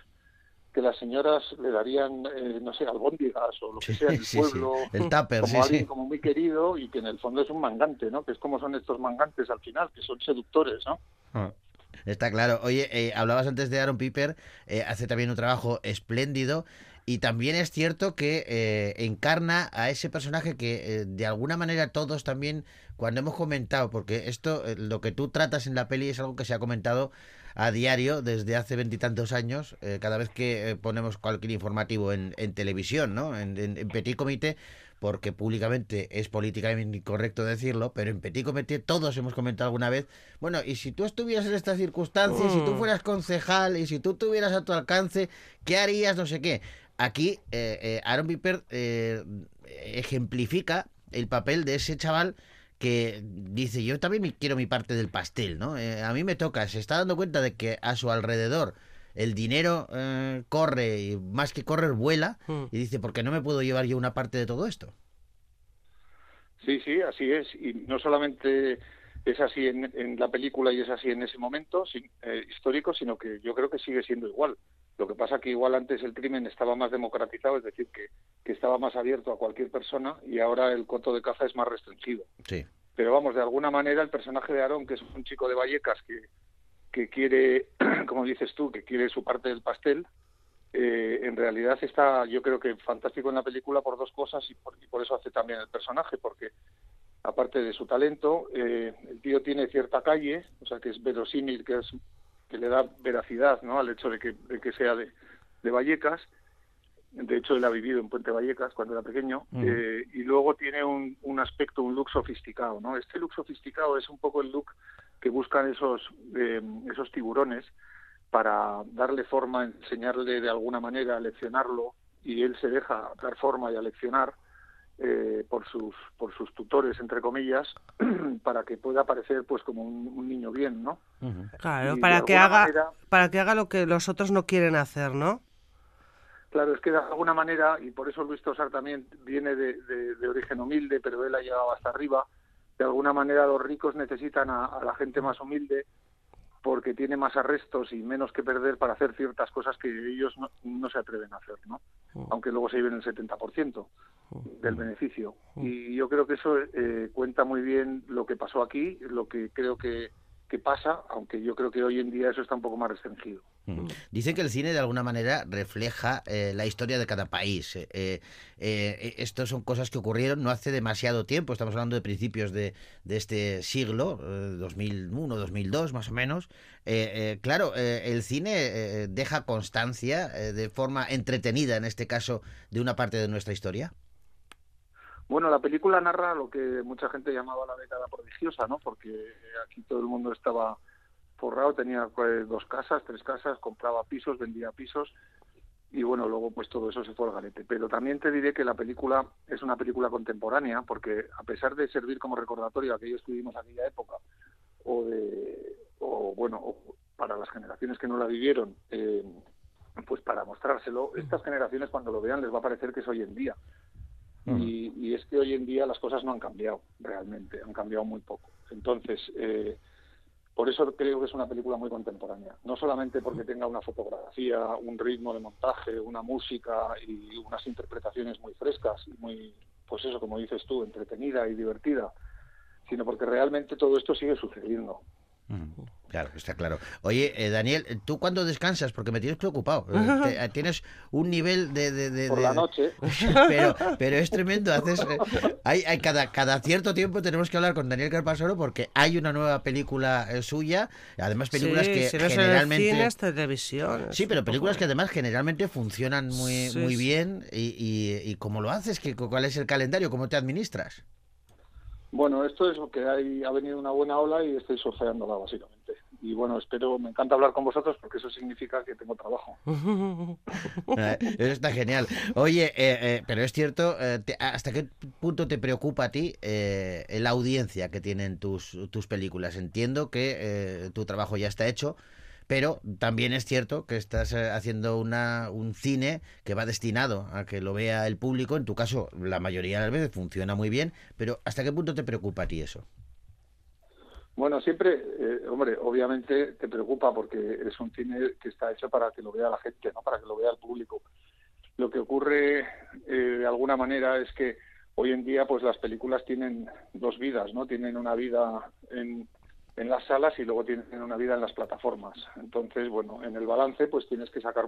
que 0.73 0.81
las 0.81 0.97
señoras 0.97 1.43
le 1.61 1.71
darían, 1.71 2.25
eh, 2.25 2.59
no 2.61 2.73
sé, 2.73 2.85
albóndigas 2.85 3.61
o 3.61 3.73
lo 3.73 3.79
que 3.81 3.93
sea 3.93 4.07
en 4.07 4.15
el 4.15 4.25
Sí, 4.25 4.25
sí. 4.25 4.37
pueblo, 4.37 4.75
El 4.93 5.09
tupper, 5.09 5.41
como 5.41 5.51
sí, 5.51 5.57
alguien 5.57 5.81
sí. 5.81 5.85
como 5.85 6.05
muy 6.05 6.21
querido 6.21 6.77
y 6.77 6.87
que 6.87 6.99
en 6.99 7.07
el 7.07 7.19
fondo 7.19 7.41
es 7.41 7.49
un 7.49 7.59
mangante, 7.59 8.09
¿no? 8.09 8.23
Que 8.23 8.31
es 8.31 8.39
como 8.39 8.59
son 8.61 8.75
estos 8.75 8.97
mangantes 8.97 9.49
al 9.49 9.59
final, 9.59 9.89
que 9.93 10.01
son 10.01 10.19
seductores, 10.21 10.85
¿no? 10.87 11.53
Está 12.05 12.31
claro. 12.31 12.59
Oye, 12.63 12.89
eh, 12.91 13.13
hablabas 13.15 13.45
antes 13.45 13.69
de 13.69 13.79
Aaron 13.79 13.97
Piper, 13.97 14.35
eh, 14.67 14.83
hace 14.87 15.05
también 15.05 15.29
un 15.29 15.35
trabajo 15.35 15.79
espléndido 15.83 16.65
y 17.05 17.17
también 17.17 17.55
es 17.55 17.69
cierto 17.71 18.15
que 18.15 18.45
eh, 18.47 18.93
encarna 19.05 19.69
a 19.73 19.89
ese 19.89 20.09
personaje 20.09 20.55
que 20.55 21.01
eh, 21.01 21.05
de 21.05 21.25
alguna 21.25 21.57
manera 21.57 21.89
todos 21.89 22.23
también, 22.23 22.63
cuando 22.95 23.19
hemos 23.19 23.33
comentado, 23.35 23.89
porque 23.89 24.29
esto, 24.29 24.65
eh, 24.65 24.75
lo 24.77 25.01
que 25.01 25.11
tú 25.11 25.27
tratas 25.27 25.67
en 25.67 25.75
la 25.75 25.87
peli 25.87 26.09
es 26.09 26.19
algo 26.19 26.35
que 26.35 26.45
se 26.45 26.53
ha 26.53 26.59
comentado 26.59 27.11
a 27.55 27.71
diario 27.71 28.21
desde 28.21 28.55
hace 28.55 28.75
veintitantos 28.75 29.31
años, 29.31 29.75
eh, 29.81 29.99
cada 30.01 30.17
vez 30.17 30.29
que 30.29 30.77
ponemos 30.81 31.17
cualquier 31.17 31.51
informativo 31.51 32.11
en, 32.13 32.33
en 32.37 32.53
televisión, 32.53 33.13
¿no? 33.13 33.37
En, 33.37 33.57
en- 33.57 33.77
en 33.77 33.87
Petit 33.89 34.15
Comité, 34.15 34.57
porque 34.99 35.33
públicamente 35.33 36.07
es 36.19 36.29
políticamente 36.29 36.97
incorrecto 36.97 37.43
decirlo, 37.43 37.91
pero 37.93 38.09
en 38.09 38.21
Petit 38.21 38.43
Comité 38.45 38.79
todos 38.79 39.15
hemos 39.17 39.33
comentado 39.33 39.67
alguna 39.67 39.89
vez, 39.89 40.07
bueno, 40.39 40.61
y 40.65 40.77
si 40.77 40.91
tú 40.93 41.03
estuvieras 41.05 41.45
en 41.45 41.53
estas 41.53 41.77
circunstancias, 41.77 42.53
si 42.53 42.61
tú 42.61 42.71
Mm. 42.73 42.77
fueras 42.77 43.03
concejal 43.03 43.77
y 43.77 43.85
si 43.85 43.99
tú 43.99 44.13
tuvieras 44.15 44.53
a 44.53 44.63
tu 44.63 44.71
alcance, 44.73 45.29
¿qué 45.65 45.77
harías? 45.77 46.15
No 46.15 46.25
sé 46.25 46.41
qué. 46.41 46.61
Aquí, 46.97 47.39
eh, 47.51 47.79
eh, 47.81 48.01
Aaron 48.05 48.27
Piper 48.27 48.63
eh, 48.69 49.23
ejemplifica 49.65 50.87
el 51.11 51.27
papel 51.27 51.65
de 51.65 51.75
ese 51.75 51.97
chaval 51.97 52.35
que 52.79 53.21
dice, 53.23 53.83
yo 53.83 53.99
también 53.99 54.21
me- 54.23 54.33
quiero 54.35 54.55
mi 54.55 54.65
parte 54.67 54.93
del 54.95 55.09
pastel, 55.09 55.57
¿no? 55.59 55.77
Eh, 55.77 56.03
a 56.03 56.13
mí 56.13 56.23
me 56.23 56.35
toca, 56.35 56.67
se 56.67 56.79
está 56.79 56.97
dando 56.97 57.15
cuenta 57.15 57.41
de 57.41 57.55
que 57.55 57.77
a 57.81 57.95
su 57.95 58.11
alrededor 58.11 58.75
el 59.15 59.33
dinero 59.35 59.87
eh, 59.93 60.43
corre 60.49 60.99
y 61.01 61.17
más 61.17 61.53
que 61.53 61.63
correr 61.65 61.93
vuela 61.93 62.39
Mm. 62.47 62.69
y 62.71 62.77
dice, 62.79 62.99
¿por 62.99 63.13
qué 63.13 63.23
no 63.23 63.31
me 63.31 63.41
puedo 63.41 63.61
llevar 63.61 63.85
yo 63.85 63.97
una 63.97 64.13
parte 64.13 64.37
de 64.37 64.45
todo 64.45 64.67
esto? 64.67 64.93
Sí, 66.65 66.79
sí, 66.81 67.01
así 67.01 67.31
es. 67.31 67.47
Y 67.55 67.73
no 67.73 67.99
solamente 67.99 68.79
es 69.25 69.39
así 69.39 69.67
en, 69.67 69.85
en 69.97 70.15
la 70.17 70.29
película 70.29 70.71
y 70.71 70.81
es 70.81 70.89
así 70.89 71.09
en 71.11 71.23
ese 71.23 71.37
momento 71.37 71.85
sin- 71.85 72.09
eh, 72.21 72.43
histórico, 72.49 72.93
sino 72.93 73.17
que 73.17 73.39
yo 73.41 73.53
creo 73.53 73.69
que 73.69 73.79
sigue 73.79 74.03
siendo 74.03 74.27
igual. 74.27 74.57
Lo 74.97 75.07
que 75.07 75.15
pasa 75.15 75.39
que 75.39 75.49
igual 75.49 75.75
antes 75.75 76.03
el 76.03 76.13
crimen 76.13 76.45
estaba 76.45 76.75
más 76.75 76.91
democratizado, 76.91 77.57
es 77.57 77.63
decir, 77.63 77.87
que, 77.87 78.07
que 78.43 78.51
estaba 78.51 78.77
más 78.77 78.95
abierto 78.95 79.31
a 79.31 79.37
cualquier 79.37 79.71
persona 79.71 80.17
y 80.25 80.39
ahora 80.39 80.71
el 80.71 80.85
coto 80.85 81.13
de 81.13 81.21
caza 81.21 81.45
es 81.45 81.55
más 81.55 81.67
restringido. 81.67 82.25
Sí. 82.47 82.65
Pero 82.95 83.11
vamos, 83.11 83.33
de 83.33 83.41
alguna 83.41 83.71
manera 83.71 84.01
el 84.01 84.09
personaje 84.09 84.53
de 84.53 84.61
Aarón, 84.61 84.85
que 84.85 84.93
es 84.93 85.01
un 85.01 85.23
chico 85.23 85.47
de 85.47 85.55
Vallecas 85.55 85.99
que, 86.03 86.21
que 86.91 87.09
quiere, 87.09 87.69
como 88.07 88.23
dices 88.23 88.53
tú, 88.55 88.71
que 88.71 88.83
quiere 88.83 89.09
su 89.09 89.23
parte 89.23 89.49
del 89.49 89.61
pastel, 89.61 90.05
eh, 90.73 91.19
en 91.23 91.35
realidad 91.35 91.77
está, 91.81 92.25
yo 92.25 92.41
creo 92.41 92.59
que 92.59 92.75
fantástico 92.77 93.29
en 93.29 93.35
la 93.35 93.43
película 93.43 93.81
por 93.81 93.97
dos 93.97 94.11
cosas 94.11 94.43
y 94.49 94.55
por, 94.55 94.75
y 94.81 94.87
por 94.87 95.01
eso 95.01 95.15
hace 95.15 95.31
también 95.31 95.59
el 95.59 95.67
personaje, 95.67 96.17
porque 96.17 96.49
aparte 97.23 97.61
de 97.61 97.73
su 97.73 97.85
talento, 97.85 98.47
eh, 98.53 98.93
el 99.09 99.21
tío 99.21 99.41
tiene 99.41 99.67
cierta 99.67 100.01
calle, 100.01 100.45
o 100.61 100.65
sea 100.65 100.79
que 100.79 100.89
es 100.89 101.01
verosímil, 101.01 101.63
que 101.63 101.77
es 101.77 101.91
que 102.53 102.59
le 102.59 102.69
da 102.69 102.85
veracidad 102.99 103.63
¿no? 103.63 103.79
al 103.79 103.89
hecho 103.89 104.11
de 104.11 104.19
que, 104.19 104.33
de 104.33 104.61
que 104.61 104.71
sea 104.73 104.95
de, 104.95 105.11
de 105.63 105.71
Vallecas. 105.71 106.21
De 107.11 107.37
hecho, 107.37 107.55
él 107.55 107.65
ha 107.65 107.69
vivido 107.69 107.99
en 107.99 108.09
Puente 108.09 108.29
Vallecas 108.29 108.73
cuando 108.75 108.93
era 108.93 109.01
pequeño. 109.01 109.47
Eh, 109.55 110.03
y 110.13 110.23
luego 110.23 110.53
tiene 110.53 110.83
un, 110.83 111.17
un 111.23 111.39
aspecto, 111.39 111.81
un 111.81 111.95
look 111.95 112.11
sofisticado. 112.11 112.79
¿no? 112.79 112.95
Este 112.95 113.17
look 113.17 113.33
sofisticado 113.33 113.97
es 113.97 114.07
un 114.07 114.19
poco 114.19 114.41
el 114.41 114.51
look 114.51 114.67
que 115.19 115.29
buscan 115.29 115.71
esos, 115.71 116.07
eh, 116.35 116.61
esos 116.91 117.11
tiburones 117.11 117.65
para 118.29 118.83
darle 118.85 119.23
forma, 119.23 119.63
enseñarle 119.63 120.39
de 120.39 120.49
alguna 120.49 120.79
manera, 120.79 121.19
leccionarlo, 121.19 121.93
y 122.23 122.43
él 122.43 122.55
se 122.61 122.67
deja 122.67 123.11
dar 123.21 123.35
forma 123.37 123.71
y 123.71 123.75
aleccionar 123.75 124.33
eh, 124.99 125.43
por 125.49 125.65
sus 125.67 125.95
por 126.17 126.33
sus 126.35 126.53
tutores 126.53 126.99
entre 126.99 127.19
comillas 127.21 127.73
para 128.43 128.63
que 128.63 128.77
pueda 128.77 129.03
parecer 129.05 129.43
pues 129.43 129.63
como 129.63 129.81
un, 129.83 130.07
un 130.15 130.27
niño 130.29 130.51
bien 130.51 130.83
no 130.83 130.99
Claro, 131.59 131.95
Y 131.95 131.99
para 132.01 132.21
que 132.25 132.37
haga 132.37 132.59
manera- 132.65 132.89
para 133.09 133.29
que 133.31 133.39
haga 133.39 133.55
lo 133.55 133.69
que 133.69 133.85
los 133.85 134.09
otros 134.09 134.31
no 134.31 134.45
quieren 134.45 134.75
hacer, 134.75 135.13
¿no? 135.15 135.41
Claro, 136.49 136.75
es 136.75 136.81
que 136.81 136.91
de 136.91 136.97
alguna 136.97 137.33
manera, 137.33 137.79
y 137.79 137.89
por 137.91 138.09
eso 138.09 138.23
Luis 138.23 138.41
Tosar 138.43 138.69
también 138.69 139.07
viene 139.25 139.55
de, 139.55 139.73
de- 139.81 140.15
de 140.15 140.27
origen 140.27 140.59
humilde, 140.59 140.99
pero 140.99 141.25
él 141.25 141.33
ha 141.33 141.41
llegado 141.41 141.71
hasta 141.73 141.89
arriba, 141.89 142.25
de 142.77 142.83
alguna 142.83 143.11
manera 143.13 143.47
los 143.47 143.61
ricos 143.61 143.95
necesitan 143.95 144.49
a, 144.51 144.65
a 144.65 144.83
la 144.83 144.93
gente 144.95 145.19
más 145.21 145.39
humilde 145.41 145.85
porque 146.63 146.93
tiene 146.93 147.17
más 147.17 147.35
arrestos 147.35 147.91
y 147.91 148.01
menos 148.01 148.31
que 148.31 148.41
perder 148.41 148.77
para 148.77 148.93
hacer 148.93 149.13
ciertas 149.15 149.51
cosas 149.51 149.77
que 149.77 149.89
ellos 149.89 150.33
no, 150.37 150.49
no 150.63 150.89
se 150.89 150.97
atreven 150.97 151.31
a 151.33 151.37
hacer, 151.37 151.55
¿no? 151.67 151.81
Aunque 152.31 152.51
luego 152.51 152.69
se 152.69 152.77
lleven 152.77 152.93
el 152.93 153.03
70% 153.03 153.85
del 154.61 154.75
beneficio. 154.75 155.35
Y 155.57 155.93
yo 155.93 156.07
creo 156.07 156.25
que 156.25 156.35
eso 156.35 156.57
eh, 156.57 157.09
cuenta 157.13 157.43
muy 157.43 157.61
bien 157.61 158.05
lo 158.07 158.25
que 158.25 158.37
pasó 158.37 158.63
aquí, 158.63 158.97
lo 159.01 159.27
que 159.27 159.49
creo 159.49 159.77
que, 159.77 160.11
que 160.53 160.59
pasa, 160.59 160.99
aunque 161.09 161.41
yo 161.41 161.55
creo 161.55 161.71
que 161.71 161.83
hoy 161.83 161.99
en 161.99 162.11
día 162.11 162.29
eso 162.29 162.43
está 162.43 162.53
un 162.53 162.61
poco 162.61 162.77
más 162.77 162.87
restringido. 162.87 163.41
Dicen 164.11 164.35
que 164.35 164.41
el 164.41 164.51
cine 164.51 164.71
de 164.71 164.77
alguna 164.77 165.01
manera 165.01 165.45
refleja 165.49 166.21
eh, 166.27 166.53
la 166.53 166.67
historia 166.67 166.99
de 166.99 167.07
cada 167.07 167.25
país. 167.25 167.75
Eh, 167.75 167.87
eh, 167.89 168.21
eh, 168.59 169.15
Estos 169.17 169.49
son 169.49 169.63
cosas 169.63 169.89
que 169.89 169.97
ocurrieron 169.97 170.43
no 170.43 170.51
hace 170.51 170.71
demasiado 170.71 171.25
tiempo, 171.25 171.53
estamos 171.53 171.73
hablando 171.73 171.95
de 171.95 172.03
principios 172.03 172.51
de, 172.51 172.75
de 173.03 173.17
este 173.17 173.63
siglo, 173.63 174.19
eh, 174.21 174.57
2001, 174.59 175.35
2002 175.37 175.91
más 175.91 176.09
o 176.09 176.13
menos. 176.13 176.49
Eh, 176.85 177.11
eh, 177.15 177.39
claro, 177.41 177.73
eh, 177.75 178.11
el 178.11 178.21
cine 178.21 178.51
eh, 178.53 179.07
deja 179.07 179.45
constancia 179.45 180.29
eh, 180.35 180.53
de 180.53 180.69
forma 180.69 181.03
entretenida, 181.09 181.77
en 181.77 181.85
este 181.85 182.05
caso, 182.05 182.43
de 182.69 182.79
una 182.79 182.95
parte 182.95 183.17
de 183.17 183.27
nuestra 183.27 183.53
historia. 183.53 183.91
Bueno, 185.33 185.49
la 185.49 185.57
película 185.57 185.99
narra 185.99 186.35
lo 186.35 186.47
que 186.47 186.59
mucha 186.83 187.09
gente 187.09 187.33
llamaba 187.33 187.65
la 187.65 187.75
década 187.75 188.05
prodigiosa, 188.07 188.67
¿no? 188.67 188.77
Porque 188.77 189.09
aquí 189.65 189.81
todo 189.81 189.97
el 189.97 190.05
mundo 190.05 190.31
estaba 190.31 190.77
forrado, 191.37 191.73
tenía 191.73 192.07
pues, 192.13 192.47
dos 192.47 192.63
casas, 192.67 193.01
tres 193.03 193.23
casas, 193.23 193.57
compraba 193.57 194.03
pisos, 194.03 194.37
vendía 194.37 194.71
pisos 194.71 195.11
y 195.89 196.03
bueno, 196.03 196.29
luego 196.29 196.51
pues 196.51 196.69
todo 196.69 196.91
eso 196.91 197.03
se 197.03 197.15
fue 197.15 197.29
al 197.29 197.33
garete. 197.33 197.65
Pero 197.67 197.89
también 197.89 198.19
te 198.19 198.29
diré 198.29 198.53
que 198.53 198.63
la 198.63 198.75
película 198.75 199.25
es 199.47 199.63
una 199.63 199.75
película 199.75 200.11
contemporánea 200.11 200.83
porque 200.83 201.25
a 201.35 201.41
pesar 201.41 201.73
de 201.73 201.87
servir 201.87 202.19
como 202.19 202.35
recordatorio 202.35 202.93
a 202.93 202.97
aquellos 202.97 203.23
que 203.23 203.31
vivimos 203.31 203.55
aquella 203.55 203.87
época 203.87 204.13
o 204.83 205.03
de 205.05 205.77
o 205.97 206.35
bueno, 206.35 206.57
o 206.57 206.95
para 207.15 207.37
las 207.37 207.49
generaciones 207.49 207.97
que 207.97 208.07
no 208.07 208.17
la 208.17 208.27
vivieron, 208.27 208.75
eh, 208.91 209.25
pues 210.05 210.21
para 210.21 210.45
mostrárselo, 210.45 211.15
estas 211.15 211.43
generaciones 211.43 211.89
cuando 211.89 212.11
lo 212.11 212.21
vean 212.21 212.39
les 212.39 212.53
va 212.53 212.59
a 212.59 212.61
parecer 212.61 212.93
que 212.93 212.99
es 212.99 213.07
hoy 213.07 213.23
en 213.23 213.33
día. 213.33 213.55
Y, 214.45 214.91
y 214.97 215.13
es 215.13 215.25
que 215.25 215.37
hoy 215.37 215.53
en 215.53 215.65
día 215.65 215.85
las 215.85 215.99
cosas 215.99 216.23
no 216.23 216.33
han 216.33 216.39
cambiado 216.39 216.81
realmente, 216.99 217.61
han 217.63 217.71
cambiado 217.71 218.03
muy 218.03 218.19
poco. 218.19 218.51
Entonces, 218.71 219.21
eh, 219.37 219.77
por 220.53 220.69
eso 220.69 220.95
creo 220.95 221.19
que 221.19 221.25
es 221.25 221.33
una 221.33 221.47
película 221.47 221.77
muy 221.77 221.89
contemporánea. 221.89 222.55
No 222.63 222.75
solamente 222.75 223.21
porque 223.21 223.43
tenga 223.43 223.65
una 223.67 223.81
fotografía, 223.81 224.59
un 224.75 224.99
ritmo 224.99 225.33
de 225.33 225.39
montaje, 225.39 225.99
una 225.99 226.21
música 226.21 226.89
y 227.07 227.37
unas 227.37 227.65
interpretaciones 227.65 228.39
muy 228.39 228.53
frescas 228.53 229.01
y 229.07 229.13
muy, 229.19 229.53
pues 229.87 230.05
eso, 230.05 230.19
como 230.19 230.37
dices 230.37 230.63
tú, 230.67 230.83
entretenida 230.83 231.47
y 231.47 231.55
divertida, 231.55 232.13
sino 232.89 233.03
porque 233.05 233.25
realmente 233.25 233.75
todo 233.75 233.97
esto 233.97 234.13
sigue 234.13 234.35
sucediendo. 234.35 235.01
Claro, 236.13 236.29
está 236.35 236.53
claro. 236.53 236.77
Oye, 237.01 237.33
eh, 237.43 237.49
Daniel, 237.49 237.87
¿tú 238.05 238.19
cuándo 238.19 238.45
descansas? 238.45 238.91
Porque 238.91 239.11
me 239.11 239.19
tienes 239.19 239.35
preocupado. 239.37 239.87
Eh, 239.93 240.19
te- 240.21 240.45
eh, 240.45 240.49
tienes 240.49 240.83
un 241.09 241.31
nivel 241.31 241.73
de... 241.73 241.91
de- 241.91 242.11
de- 242.11 242.27
Por 242.29 242.37
de- 242.37 242.43
la 242.43 242.53
noche. 242.53 242.91
pero, 243.47 243.75
pero 243.97 244.17
es 244.17 244.29
tremendo. 244.29 244.71
Haces, 244.71 244.99
eh, 245.09 245.17
hay, 245.63 245.81
hay 245.87 245.97
cada, 245.97 246.31
cada 246.31 246.59
cierto 246.61 246.93
tiempo 246.93 247.23
tenemos 247.23 247.49
que 247.49 247.57
hablar 247.57 247.73
con 247.73 247.89
Daniel 247.89 248.11
Carpasoro 248.11 248.55
porque 248.55 248.91
hay 248.93 249.17
una 249.17 249.33
nueva 249.33 249.63
película 249.63 250.27
eh, 250.29 250.43
suya. 250.43 250.87
Además, 251.17 251.49
películas 251.49 251.87
Sí, 251.87 251.93
que 251.93 252.09
si 252.09 252.17
no 252.19 252.29
generalmente... 252.29 252.91
cine, 252.91 253.05
es 253.07 253.17
televisión. 253.17 254.05
Sí, 254.11 254.27
pero 254.27 254.45
películas 254.45 254.77
que 254.77 254.83
además 254.83 255.09
generalmente 255.09 255.67
funcionan 255.67 256.27
muy, 256.27 256.69
Sí, 256.69 256.77
muy 256.77 256.95
sí. 256.95 257.03
bien. 257.03 257.43
Y, 257.51 257.73
y, 257.75 258.29
y 258.29 258.35
cómo 258.35 258.61
lo 258.61 258.69
haces? 258.69 258.99
¿Qué, 258.99 259.15
¿Cuál 259.15 259.45
es 259.45 259.57
el 259.57 259.65
calendario? 259.65 260.11
¿Cómo 260.11 260.29
te 260.29 260.35
administras? 260.35 261.03
Bueno, 262.11 262.45
esto 262.45 262.69
es 262.69 262.77
lo 262.77 262.91
que 262.91 262.99
hay, 263.03 263.43
ha 263.43 263.49
venido 263.49 263.79
una 263.79 263.89
buena 263.89 264.19
ola 264.19 264.43
y 264.45 264.55
estoy 264.55 264.77
surfeándola 264.77 265.33
básicamente. 265.37 265.72
Y 266.25 266.33
bueno, 266.33 266.57
espero, 266.57 266.97
me 266.97 267.09
encanta 267.09 267.35
hablar 267.35 267.51
con 267.51 267.65
vosotros 267.65 267.97
porque 267.99 268.17
eso 268.17 268.29
significa 268.29 268.83
que 268.85 268.95
tengo 268.95 269.13
trabajo. 269.15 269.57
Eh, 270.95 271.17
Eso 271.37 271.51
está 271.51 271.71
genial. 271.71 272.07
Oye, 272.35 272.65
eh, 272.77 272.97
eh, 273.17 273.23
pero 273.25 273.41
es 273.41 273.51
cierto, 273.51 273.97
eh, 273.99 274.19
te- 274.19 274.37
¿hasta 274.39 274.71
qué 274.71 274.85
punto 275.19 275.47
te 275.47 275.57
preocupa 275.57 276.05
a 276.05 276.11
ti 276.11 276.35
eh, 276.41 277.05
la 277.19 277.31
audiencia 277.31 277.89
que 277.89 277.99
tienen 277.99 278.37
tus, 278.37 278.77
tus 278.91 279.07
películas? 279.07 279.55
Entiendo 279.55 280.09
que 280.11 280.37
eh, 280.39 280.89
tu 280.93 281.05
trabajo 281.05 281.35
ya 281.35 281.47
está 281.47 281.67
hecho, 281.67 281.95
pero 282.47 282.79
también 282.99 283.33
es 283.33 283.45
cierto 283.45 283.85
que 283.85 283.97
estás 283.97 284.33
haciendo 284.33 284.99
una, 284.99 285.49
un 285.51 285.73
cine 285.73 286.21
que 286.43 286.53
va 286.53 286.65
destinado 286.65 287.27
a 287.33 287.45
que 287.45 287.59
lo 287.61 287.73
vea 287.73 288.05
el 288.07 288.17
público. 288.17 288.55
En 288.55 288.65
tu 288.65 288.75
caso, 288.75 289.09
la 289.19 289.39
mayoría 289.39 289.79
de 289.79 289.85
las 289.87 289.91
veces 289.93 290.11
funciona 290.11 290.55
muy 290.55 290.69
bien, 290.69 290.93
pero 291.17 291.41
¿hasta 291.45 291.63
qué 291.63 291.71
punto 291.73 291.95
te 291.95 292.03
preocupa 292.03 292.43
a 292.43 292.47
ti 292.47 292.61
eso? 292.61 292.85
Bueno, 294.35 294.59
siempre, 294.61 294.93
eh, 294.93 295.47
hombre, 295.47 295.77
obviamente 295.79 296.53
te 296.53 296.67
preocupa 296.67 297.13
porque 297.13 297.59
es 297.65 297.79
un 297.79 297.91
cine 297.91 298.31
que 298.41 298.49
está 298.49 298.71
hecho 298.71 298.89
para 298.89 299.11
que 299.11 299.21
lo 299.21 299.31
vea 299.31 299.49
la 299.49 299.59
gente, 299.59 299.91
no 299.93 300.01
para 300.01 300.19
que 300.19 300.25
lo 300.25 300.37
vea 300.37 300.49
el 300.49 300.57
público. 300.57 301.01
Lo 301.77 301.89
que 301.89 301.99
ocurre 301.99 302.61
eh, 303.07 303.13
de 303.13 303.45
alguna 303.45 303.77
manera 303.77 304.17
es 304.17 304.31
que 304.33 304.57
hoy 304.95 305.11
en 305.11 305.23
día, 305.23 305.45
pues 305.45 305.61
las 305.61 305.77
películas 305.77 306.25
tienen 306.25 306.67
dos 306.93 307.19
vidas, 307.19 307.53
¿no? 307.53 307.67
Tienen 307.67 307.95
una 307.95 308.15
vida 308.15 308.71
en, 308.89 309.27
en 309.75 309.89
las 309.89 310.03
salas 310.05 310.37
y 310.39 310.45
luego 310.45 310.65
tienen 310.65 311.01
una 311.01 311.17
vida 311.17 311.35
en 311.35 311.41
las 311.41 311.53
plataformas. 311.53 312.17
Entonces, 312.35 312.89
bueno, 312.89 313.23
en 313.23 313.35
el 313.35 313.45
balance, 313.45 313.85
pues 313.85 314.07
tienes 314.07 314.31
que 314.31 314.41
sacar 314.41 314.65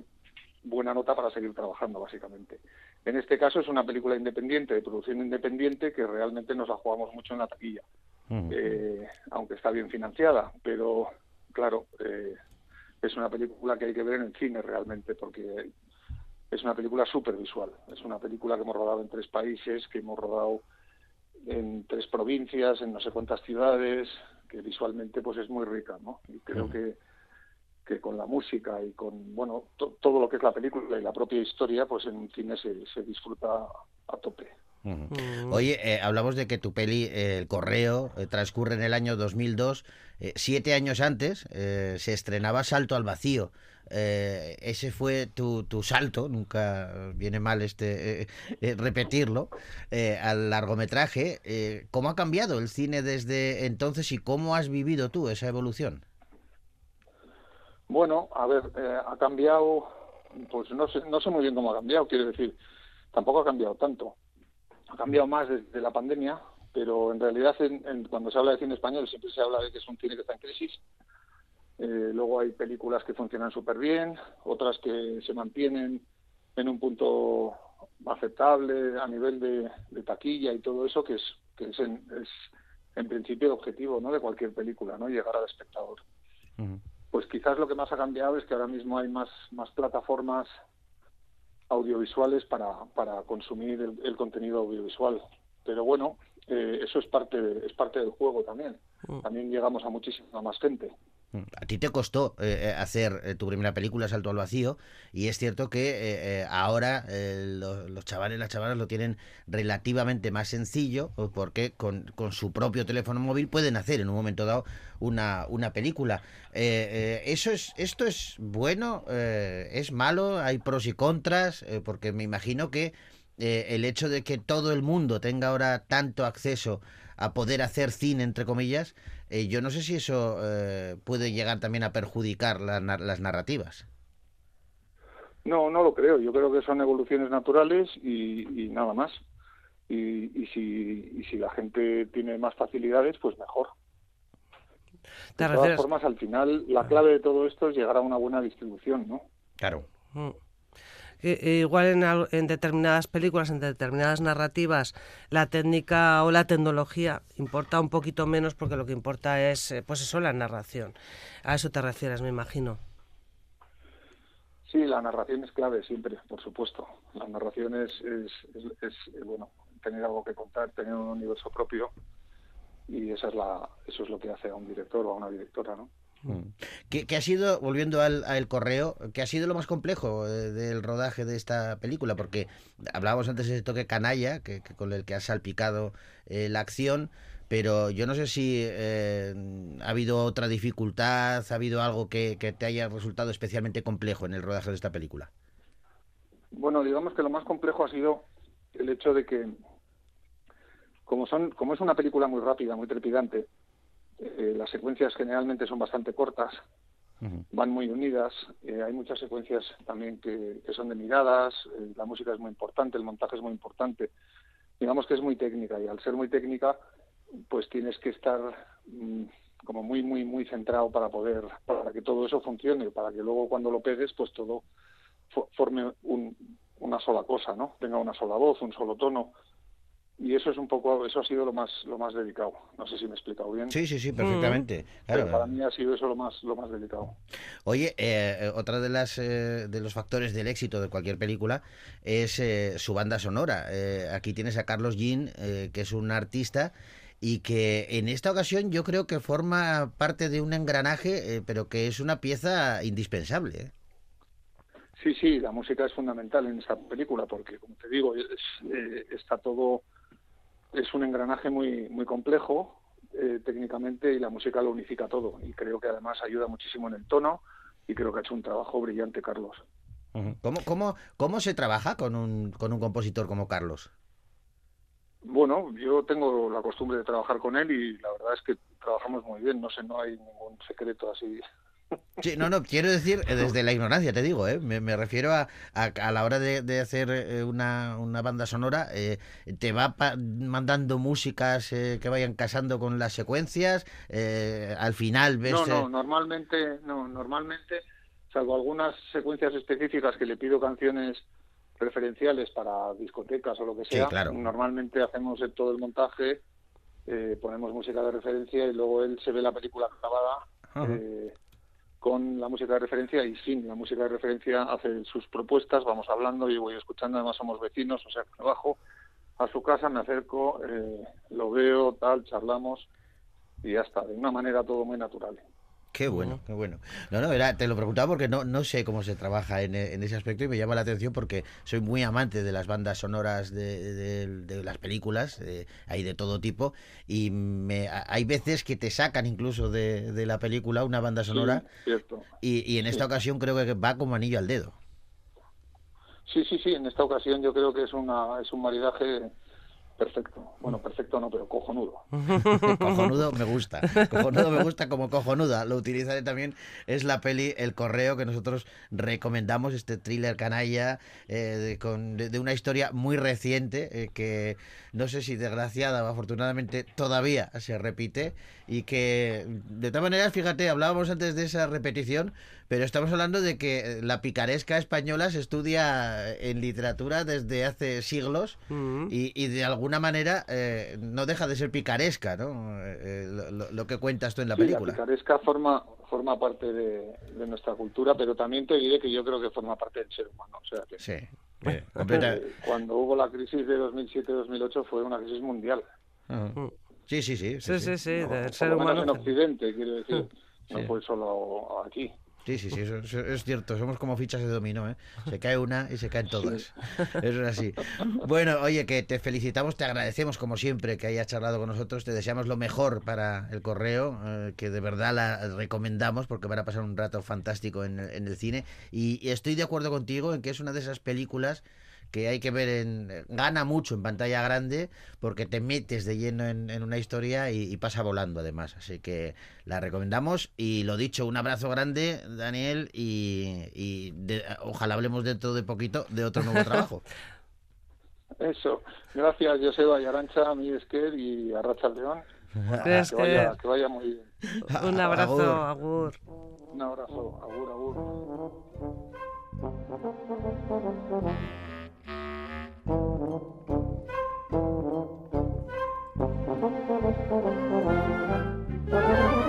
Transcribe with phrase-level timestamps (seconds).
[0.63, 2.59] buena nota para seguir trabajando, básicamente.
[3.03, 7.11] En este caso es una película independiente, de producción independiente, que realmente nos la jugamos
[7.13, 7.81] mucho en la taquilla
[8.29, 11.09] eh, aunque está bien financiada, pero
[11.53, 12.35] claro, eh,
[13.01, 15.71] es una película que hay que ver en el cine realmente, porque
[16.51, 17.71] es una película súper visual.
[17.87, 20.63] Es una película que hemos rodado en tres países, que hemos rodado
[21.47, 24.09] en tres provincias, en no sé cuántas ciudades,
[24.49, 26.21] que visualmente pues es muy rica, ¿no?
[26.27, 26.97] Y creo que
[27.85, 31.03] que con la música y con bueno to- todo lo que es la película y
[31.03, 33.67] la propia historia pues en un cine se, se disfruta
[34.07, 34.49] a tope
[35.49, 39.15] Oye, eh, hablamos de que tu peli, eh, El Correo, eh, transcurre en el año
[39.15, 39.85] 2002.
[40.19, 43.51] Eh, siete años antes eh, se estrenaba Salto al Vacío.
[43.91, 48.27] Eh, ese fue tu, tu salto, nunca viene mal este
[48.59, 49.49] repetirlo,
[49.91, 51.39] eh, al largometraje.
[51.43, 56.03] Eh, ¿Cómo ha cambiado el cine desde entonces y cómo has vivido tú esa evolución?
[57.87, 59.87] Bueno, a ver, eh, ha cambiado,
[60.51, 62.57] pues no sé, no sé muy bien cómo ha cambiado, quiero decir,
[63.13, 64.15] tampoco ha cambiado tanto.
[64.95, 66.39] Ha cambiado más desde la pandemia,
[66.73, 69.69] pero en realidad en- en- cuando se habla de cine español siempre se habla de
[69.69, 70.71] que es un cine que está en crisis.
[71.79, 76.01] Eh, luego hay películas que funcionan súper bien, otras que se mantienen
[76.55, 77.53] en un punto
[78.05, 81.23] aceptable a nivel de, de taquilla y todo eso, que es,
[81.57, 82.29] que es, en, es
[82.95, 84.13] en principio el objetivo ¿no?
[84.13, 85.97] de cualquier película, no llegar al espectador.
[87.11, 90.47] Pues quizás lo que más ha cambiado es que ahora mismo hay más, más plataformas
[91.69, 95.21] audiovisuales para, para consumir el, el contenido audiovisual.
[95.63, 98.77] Pero bueno, eh, eso es parte, de- es parte del juego también.
[99.21, 100.91] También llegamos a muchísima más gente.
[101.61, 104.77] A ti te costó eh, eh, hacer eh, tu primera película, Salto al Vacío,
[105.13, 109.17] y es cierto que ahora lo- los chavales, las chavalas lo tienen
[109.47, 114.45] relativamente más sencillo, porque con, con su propio teléfono móvil pueden hacer en un momento
[114.45, 114.65] dado
[114.99, 116.21] una, una película.
[116.53, 119.05] Eso es, ¿Esto es bueno?
[119.09, 120.39] ¿Es malo?
[120.39, 121.65] ¿Hay pros y contras?
[121.83, 122.93] Porque me imagino que
[123.37, 126.81] el hecho de que todo el mundo tenga ahora tanto acceso
[127.17, 128.93] a poder hacer cine, entre comillas,
[129.39, 133.87] eh, yo no sé si eso eh, puede llegar también a perjudicar la las narrativas.
[135.43, 136.19] No, no lo creo.
[136.19, 139.11] Yo creo que son evoluciones naturales y, y nada más.
[139.87, 143.69] Y, y, si, y si la gente tiene más facilidades, pues mejor.
[145.35, 145.75] ¿Te de todas refieres?
[145.75, 149.21] formas, al final, la clave de todo esto es llegar a una buena distribución, ¿no?
[149.57, 149.85] Claro.
[151.21, 154.93] Eh, igual en, en determinadas películas, en determinadas narrativas,
[155.29, 159.81] la técnica o la tecnología importa un poquito menos porque lo que importa es, eh,
[159.83, 160.93] pues eso, la narración.
[161.43, 162.77] A eso te refieres, me imagino.
[164.65, 166.87] Sí, la narración es clave siempre, por supuesto.
[167.13, 169.51] La narración es, es, es- es, eh, bueno,
[169.81, 171.91] tener algo que contar, tener un universo propio
[172.87, 175.29] y esa es la, eso es lo que hace a un director o a una
[175.29, 175.89] directora, ¿no?
[176.89, 180.51] ¿Qué, qué ha sido, volviendo al, al correo, qué ha sido lo más complejo eh,
[180.51, 182.15] del rodaje de esta película?
[182.15, 182.47] Porque
[182.93, 185.93] hablábamos antes de ese toque canalla, que, que con el que has salpicado
[186.25, 187.11] eh, la acción,
[187.47, 189.35] pero yo no sé si eh,
[189.81, 194.33] ha habido otra dificultad, ha habido algo que, que te haya resultado especialmente complejo en
[194.33, 195.29] el rodaje de esta película.
[196.49, 198.23] Bueno, digamos que lo más complejo ha sido
[198.73, 199.47] el hecho de que,
[201.03, 203.45] como son, como es una película muy rápida, muy trepidante,
[204.19, 206.53] eh, las secuencias generalmente son bastante cortas,
[207.51, 212.05] van muy unidas, eh, hay muchas secuencias también que, que son de miradas, eh, la
[212.05, 214.11] música es muy importante, el montaje es muy importante,
[214.79, 216.77] digamos que es muy técnica y al ser muy técnica,
[217.49, 218.39] pues tienes que estar
[218.87, 219.23] mm,
[219.65, 223.47] como muy, muy, muy centrado para poder, para que todo eso funcione, para que luego
[223.49, 224.63] cuando lo pegues, pues todo
[225.33, 226.35] fo- forme un-
[226.79, 227.75] una sola cosa, ¿no?
[227.79, 229.31] Tenga una sola voz, un solo tono.
[230.17, 232.53] Y eso es un poco, eso ha sido lo más, lo más delicado.
[232.77, 233.69] No sé si me he explicado bien.
[233.69, 234.85] Sí, sí, sí, perfectamente.
[235.05, 235.23] Claro.
[235.23, 237.15] Pero para mí ha sido eso lo más, lo más delicado.
[237.65, 241.63] Oye, eh, otra de las eh, de los factores del éxito de cualquier película
[242.03, 243.65] es eh, su banda sonora.
[243.69, 246.71] Eh, aquí tienes a Carlos Jean, eh, que es un artista
[247.19, 251.87] y que en esta ocasión yo creo que forma parte de un engranaje, pero que
[251.87, 253.73] es una pieza indispensable.
[255.03, 258.25] Sí, sí, la música es fundamental en esta película porque, como te digo, es,
[259.11, 259.83] está todo,
[260.77, 262.81] es un engranaje muy, muy complejo
[263.13, 265.39] eh, técnicamente y la música lo unifica todo.
[265.43, 267.41] Y creo que además ayuda muchísimo en el tono
[267.87, 269.55] y creo que ha hecho un trabajo brillante Carlos.
[270.41, 273.91] ¿Cómo, cómo, ¿Cómo se trabaja con un, con un compositor como Carlos?
[275.23, 279.25] Bueno, yo tengo la costumbre de trabajar con él y la verdad es que trabajamos
[279.25, 279.59] muy bien.
[279.59, 281.39] No sé, no hay ningún secreto así.
[282.21, 284.59] Sí, no, no, quiero decir eh, desde la ignorancia, te digo, ¿eh?
[284.59, 288.45] me, me refiero a, a, a la hora de, de hacer eh, una, una banda
[288.45, 289.19] sonora, eh,
[289.59, 295.37] te va pa- mandando músicas eh, que vayan casando con las secuencias, eh, al final
[295.37, 295.53] ves...
[295.53, 297.81] No, no, normalmente, no, normalmente,
[298.31, 301.21] salvo algunas secuencias específicas que le pido canciones
[301.77, 304.31] preferenciales para discotecas o lo que Sí, sea, claro.
[304.31, 306.41] normalmente hacemos todo el montaje,
[307.05, 310.37] eh, ponemos música de referencia y luego él se ve la película grabada
[310.95, 311.33] eh,
[312.05, 316.07] con la música de referencia y sin la música de referencia hace sus propuestas, vamos
[316.07, 318.77] hablando, yo voy escuchando, además somos vecinos, o sea, que me bajo
[319.39, 322.87] a su casa, me acerco, eh, lo veo, tal, charlamos
[323.63, 325.39] y ya está, de una manera todo muy natural.
[325.95, 326.79] Qué bueno, qué bueno.
[327.09, 330.03] No, no, era, te lo preguntaba porque no, no sé cómo se trabaja en, en
[330.03, 333.49] ese aspecto y me llama la atención porque soy muy amante de las bandas sonoras
[333.51, 336.73] de, de- de las películas, eh, hay de todo tipo,
[337.07, 341.63] y me, hay veces que te sacan incluso de, de la película una banda sonora
[341.85, 341.91] Sí,
[342.41, 343.07] y, y en esta Sí.
[343.07, 344.73] ocasión creo que va como anillo al dedo.
[346.33, 349.21] Sí, sí, sí, en esta ocasión yo creo que es una es un maridaje
[349.97, 350.51] perfecto.
[350.59, 352.03] Bueno, perfecto no, pero cojonudo.
[352.79, 353.81] cojonudo me gusta.
[354.09, 355.65] Cojonudo me gusta como cojonuda.
[355.65, 356.55] Lo utilizaré también.
[356.87, 362.29] Es la peli El Correo que nosotros recomendamos, este thriller canalla eh, de, con- de-
[362.29, 364.57] de una historia muy reciente eh, que
[364.93, 368.33] no sé si desgraciada o afortunadamente todavía se repite
[368.67, 372.33] y que de todas maneras, fíjate, hablábamos antes de esa repetición,
[372.67, 378.57] pero estamos hablando de que la picaresca española se estudia en literatura desde hace siglos
[378.69, 379.07] Mm.
[379.11, 382.79] y, y de alguna manera eh, no deja de ser picaresca, ¿no?
[382.83, 384.93] Eh, eh, lo, que cuentas tú en la Sí, película.
[384.93, 389.23] La picaresca forma forma parte de, de nuestra cultura, pero también te diré que yo
[389.25, 390.59] creo que forma parte del ser humano.
[390.61, 391.29] O sea que Sí, eh,
[391.95, 395.83] eh, cuando hubo la crisis de 2007-2008 fue una crisis mundial.
[396.27, 396.51] Ajá.
[397.07, 397.59] Sí, sí, sí.
[397.61, 399.03] Sí, sí, sí, No, del por ser humano.
[399.03, 400.27] en Occidente, quiero decir.
[400.69, 400.85] No Sí.
[400.87, 402.11] fue solo aquí.
[402.45, 402.81] Sí, sí, sí,
[403.17, 403.77] es cierto.
[403.77, 404.95] Somos como fichas de dominó, ¿eh?
[405.29, 406.73] Se cae una y se caen todas.
[407.21, 407.73] Eso es así.
[408.27, 412.11] Bueno, oye, que te felicitamos, te agradecemos como siempre que hayas charlado con nosotros, te
[412.11, 416.65] deseamos lo mejor para el correo, eh, que de verdad la recomendamos porque van a
[416.65, 418.63] pasar un rato fantástico en, el- cine.
[418.91, 421.63] Y estoy de acuerdo contigo en que es una de esas películas
[422.11, 424.89] que hay que ver en gana mucho en pantalla grande
[425.19, 428.99] porque te metes de lleno en, en una historia y, y pasa volando además así
[428.99, 435.23] que la recomendamos y lo dicho un abrazo grande Daniel y, y de- ojalá hablemos
[435.23, 437.03] dentro de poquito de otro nuevo trabajo
[438.39, 438.81] Eso.
[439.13, 442.21] Gracias, Joseba y Arancha, a Esquer y a Racha León.
[442.85, 444.21] Es que, vaya, que- vaya muy bien.
[444.83, 446.13] Un abrazo, Agur.
[446.27, 447.39] Un abrazo.
[447.43, 448.85] Agur, agur.
[452.87, 452.97] Thank
[459.39, 459.44] you.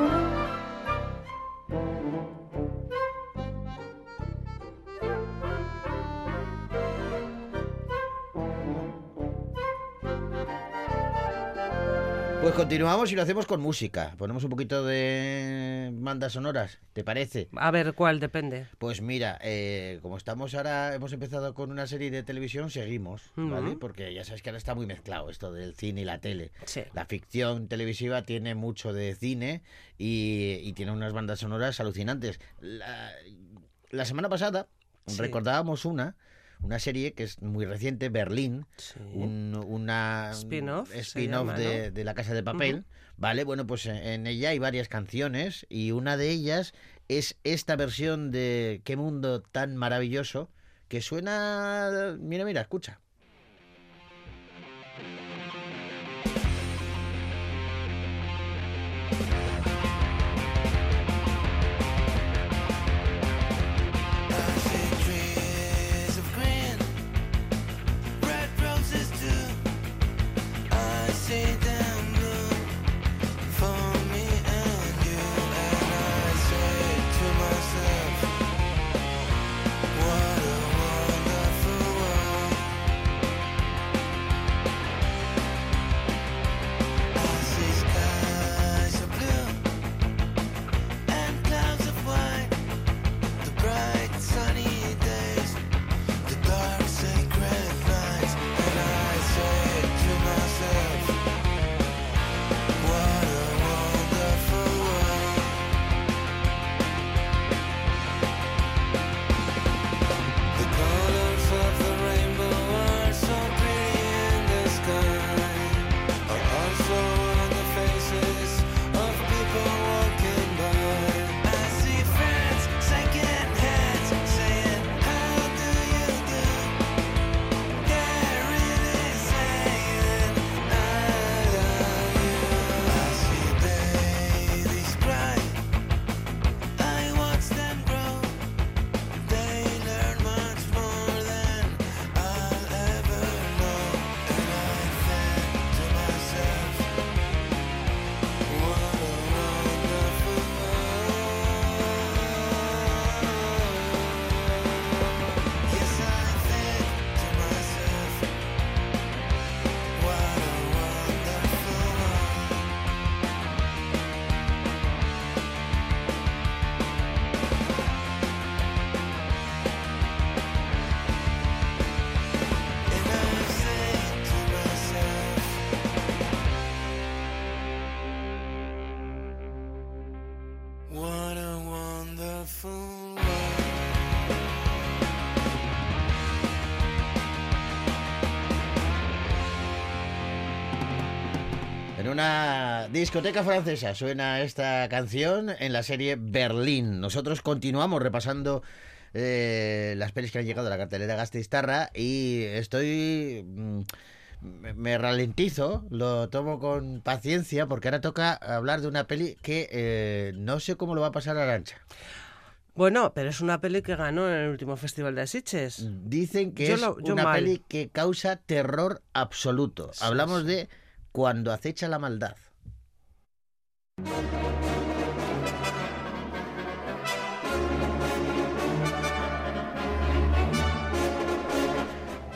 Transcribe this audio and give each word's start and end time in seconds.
Pues 12.46 12.54
continuamos 12.54 13.10
y 13.10 13.16
lo 13.16 13.22
hacemos 13.22 13.44
con 13.44 13.60
música 13.60 14.14
ponemos 14.16 14.44
un 14.44 14.50
poquito 14.50 14.84
de 14.84 15.90
bandas 15.94 16.34
sonoras 16.34 16.78
¿te 16.92 17.02
parece? 17.02 17.48
A 17.56 17.72
ver, 17.72 17.92
¿cuál? 17.94 18.20
Depende. 18.20 18.68
Pues 18.78 19.02
mira, 19.02 19.36
eh, 19.42 19.98
como 20.00 20.16
estamos 20.16 20.54
ahora, 20.54 20.94
hemos 20.94 21.12
empezado 21.12 21.54
con 21.54 21.72
una 21.72 21.88
serie 21.88 22.08
de 22.12 22.22
televisión, 22.22 22.70
seguimos, 22.70 23.32
¿vale? 23.34 23.76
Porque 23.76 24.14
ya 24.14 24.24
sabes 24.24 24.42
que 24.42 24.50
ahora 24.50 24.58
está 24.58 24.76
muy 24.76 24.86
mezclado 24.86 25.28
esto 25.28 25.52
del 25.52 25.74
cine 25.74 26.02
y 26.02 26.04
la 26.04 26.20
tele. 26.20 26.52
Sí. 26.66 26.82
La 26.94 27.04
ficción 27.04 27.66
televisiva 27.66 28.22
tiene 28.22 28.54
mucho 28.54 28.92
de 28.92 29.16
cine 29.16 29.62
y, 29.98 30.60
y 30.62 30.72
tiene 30.74 30.92
unas 30.92 31.12
bandas 31.12 31.40
sonoras 31.40 31.80
alucinantes. 31.80 32.38
La, 32.60 33.10
la 33.90 34.04
semana 34.04 34.28
pasada 34.28 34.68
Sí. 35.08 35.18
recordábamos 35.20 35.84
una, 35.84 36.16
una 36.60 36.78
serie 36.78 37.12
que 37.12 37.22
es 37.24 37.40
muy 37.42 37.64
reciente, 37.64 38.08
Berlín, 38.08 38.66
Sí. 38.76 38.98
un- 39.12 39.54
una 39.66 40.30
Spin-off, 40.32 40.92
llama, 41.14 41.58
de, 41.58 41.88
¿no? 41.88 41.94
de 41.94 42.04
La 42.04 42.14
Casa 42.14 42.34
de 42.34 42.42
Papel. 42.42 42.84
Vale, 43.16 43.44
bueno, 43.44 43.66
pues 43.66 43.86
en 43.86 44.26
ella 44.26 44.50
hay 44.50 44.58
varias 44.58 44.88
canciones 44.88 45.66
y 45.68 45.92
una 45.92 46.16
de 46.16 46.30
ellas 46.30 46.74
es 47.08 47.36
esta 47.44 47.76
versión 47.76 48.30
de 48.30 48.82
Qué 48.84 48.96
mundo 48.96 49.40
tan 49.42 49.76
maravilloso 49.76 50.50
que 50.88 51.00
suena... 51.00 52.16
Mira, 52.20 52.44
mira, 52.44 52.60
escucha. 52.60 53.00
Discoteca 193.00 193.42
francesa 193.44 193.94
suena 193.94 194.40
esta 194.42 194.88
canción 194.88 195.50
en 195.58 195.72
la 195.72 195.82
serie 195.82 196.16
Berlín. 196.18 197.00
Nosotros 197.00 197.42
continuamos 197.42 198.02
repasando 198.02 198.62
eh, 199.14 199.94
las 199.96 200.12
pelis 200.12 200.32
que 200.32 200.38
han 200.38 200.46
llegado 200.46 200.66
a 200.66 200.70
la 200.70 200.78
cartelera 200.78 201.16
Gasteiztarra 201.16 201.90
y 201.94 202.42
estoy... 202.44 203.44
mm, 203.46 203.80
me- 204.76 204.98
ralentizo, 204.98 205.84
lo 205.90 206.28
tomo 206.28 206.58
con 206.58 207.00
paciencia 207.00 207.66
porque 207.66 207.88
ahora 207.88 208.00
toca 208.00 208.34
hablar 208.34 208.80
de 208.82 208.88
una 208.88 209.06
peli 209.06 209.36
que 209.42 209.68
eh, 209.72 210.32
no 210.36 210.60
sé 210.60 210.76
cómo 210.76 210.94
lo 210.94 211.00
va 211.00 211.08
a 211.08 211.12
pasar 211.12 211.36
Arancha. 211.38 211.76
Bueno, 212.74 213.14
pero 213.14 213.30
es 213.30 213.40
una 213.40 213.60
peli 213.60 213.80
que 213.80 213.96
ganó 213.96 214.28
en 214.28 214.34
el 214.34 214.50
último 214.50 214.76
festival 214.76 215.14
de 215.14 215.26
Sitges. 215.26 215.88
Dicen 216.04 216.52
que 216.52 216.66
Yo 216.68 216.74
es 216.74 216.80
lo- 216.82 216.96
una 216.96 217.24
mal. 217.24 217.40
peli 217.40 217.62
que 217.68 217.88
causa 217.88 218.36
terror 218.36 219.00
absoluto. 219.14 219.90
Sí, 219.94 220.04
Hablamos 220.04 220.42
sí. 220.42 220.46
de 220.48 220.68
Cuando 221.12 221.50
acecha 221.52 221.88
la 221.88 221.98
maldad. 221.98 222.36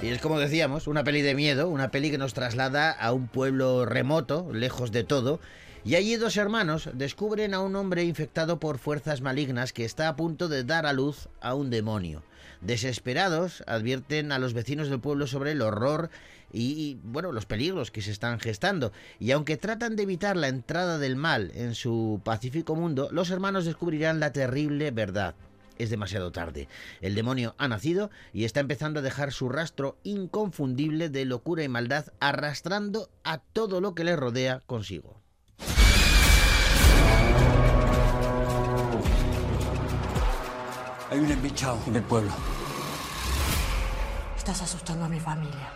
Y 0.02 0.08
es 0.08 0.20
como 0.22 0.38
decíamos, 0.38 0.86
una 0.86 1.04
peli 1.04 1.20
de 1.20 1.34
miedo, 1.34 1.68
una 1.68 1.90
peli 1.90 2.10
que 2.10 2.16
nos 2.16 2.32
traslada 2.32 2.90
a 2.90 3.12
un 3.12 3.28
pueblo 3.28 3.84
remoto, 3.84 4.50
lejos 4.50 4.92
de 4.92 5.04
todo, 5.04 5.40
y 5.84 5.94
allí 5.94 6.16
dos 6.16 6.38
hermanos 6.38 6.88
descubren 6.94 7.52
a 7.52 7.60
un 7.60 7.76
hombre 7.76 8.04
infectado 8.04 8.58
por 8.58 8.78
fuerzas 8.78 9.20
malignas 9.20 9.74
que 9.74 9.84
está 9.84 10.08
a 10.08 10.16
punto 10.16 10.48
de 10.48 10.64
dar 10.64 10.86
a 10.86 10.94
luz 10.94 11.28
a 11.42 11.54
un 11.54 11.68
demonio. 11.68 12.22
Desesperados, 12.60 13.64
advierten 13.66 14.32
a 14.32 14.38
los 14.38 14.52
vecinos 14.52 14.90
del 14.90 15.00
pueblo 15.00 15.26
sobre 15.26 15.52
el 15.52 15.62
horror 15.62 16.10
y, 16.52 16.98
bueno, 17.02 17.32
los 17.32 17.46
peligros 17.46 17.90
que 17.90 18.02
se 18.02 18.10
están 18.10 18.38
gestando. 18.38 18.92
Y 19.18 19.30
aunque 19.30 19.56
tratan 19.56 19.96
de 19.96 20.02
evitar 20.02 20.36
la 20.36 20.48
entrada 20.48 20.98
del 20.98 21.16
mal 21.16 21.52
en 21.54 21.74
su 21.74 22.20
pacífico 22.24 22.74
mundo, 22.74 23.08
los 23.12 23.30
hermanos 23.30 23.64
descubrirán 23.64 24.20
la 24.20 24.32
terrible 24.32 24.90
verdad. 24.90 25.34
Es 25.78 25.88
demasiado 25.88 26.30
tarde. 26.30 26.68
El 27.00 27.14
demonio 27.14 27.54
ha 27.56 27.66
nacido 27.66 28.10
y 28.34 28.44
está 28.44 28.60
empezando 28.60 29.00
a 29.00 29.02
dejar 29.02 29.32
su 29.32 29.48
rastro 29.48 29.96
inconfundible 30.02 31.08
de 31.08 31.24
locura 31.24 31.64
y 31.64 31.68
maldad, 31.68 32.12
arrastrando 32.20 33.08
a 33.24 33.38
todo 33.38 33.80
lo 33.80 33.94
que 33.94 34.04
le 34.04 34.16
rodea 34.16 34.60
consigo. 34.66 35.19
Hay 41.10 41.18
un 41.18 41.28
embichado 41.28 41.76
en 41.88 41.96
el 41.96 42.04
pueblo. 42.04 42.30
Estás 44.38 44.62
asustando 44.62 45.06
a 45.06 45.08
mi 45.08 45.18
familia. 45.18 45.72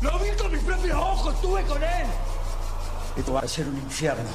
¡Lo 0.00 0.18
vi 0.18 0.30
con 0.40 0.50
mis 0.50 0.62
propios 0.62 0.96
ojos! 0.96 1.34
¡Estuve 1.34 1.62
con 1.64 1.82
él! 1.82 2.06
Esto 3.14 3.34
va 3.34 3.40
a 3.40 3.48
ser 3.48 3.68
un 3.68 3.76
infierno. 3.76 4.30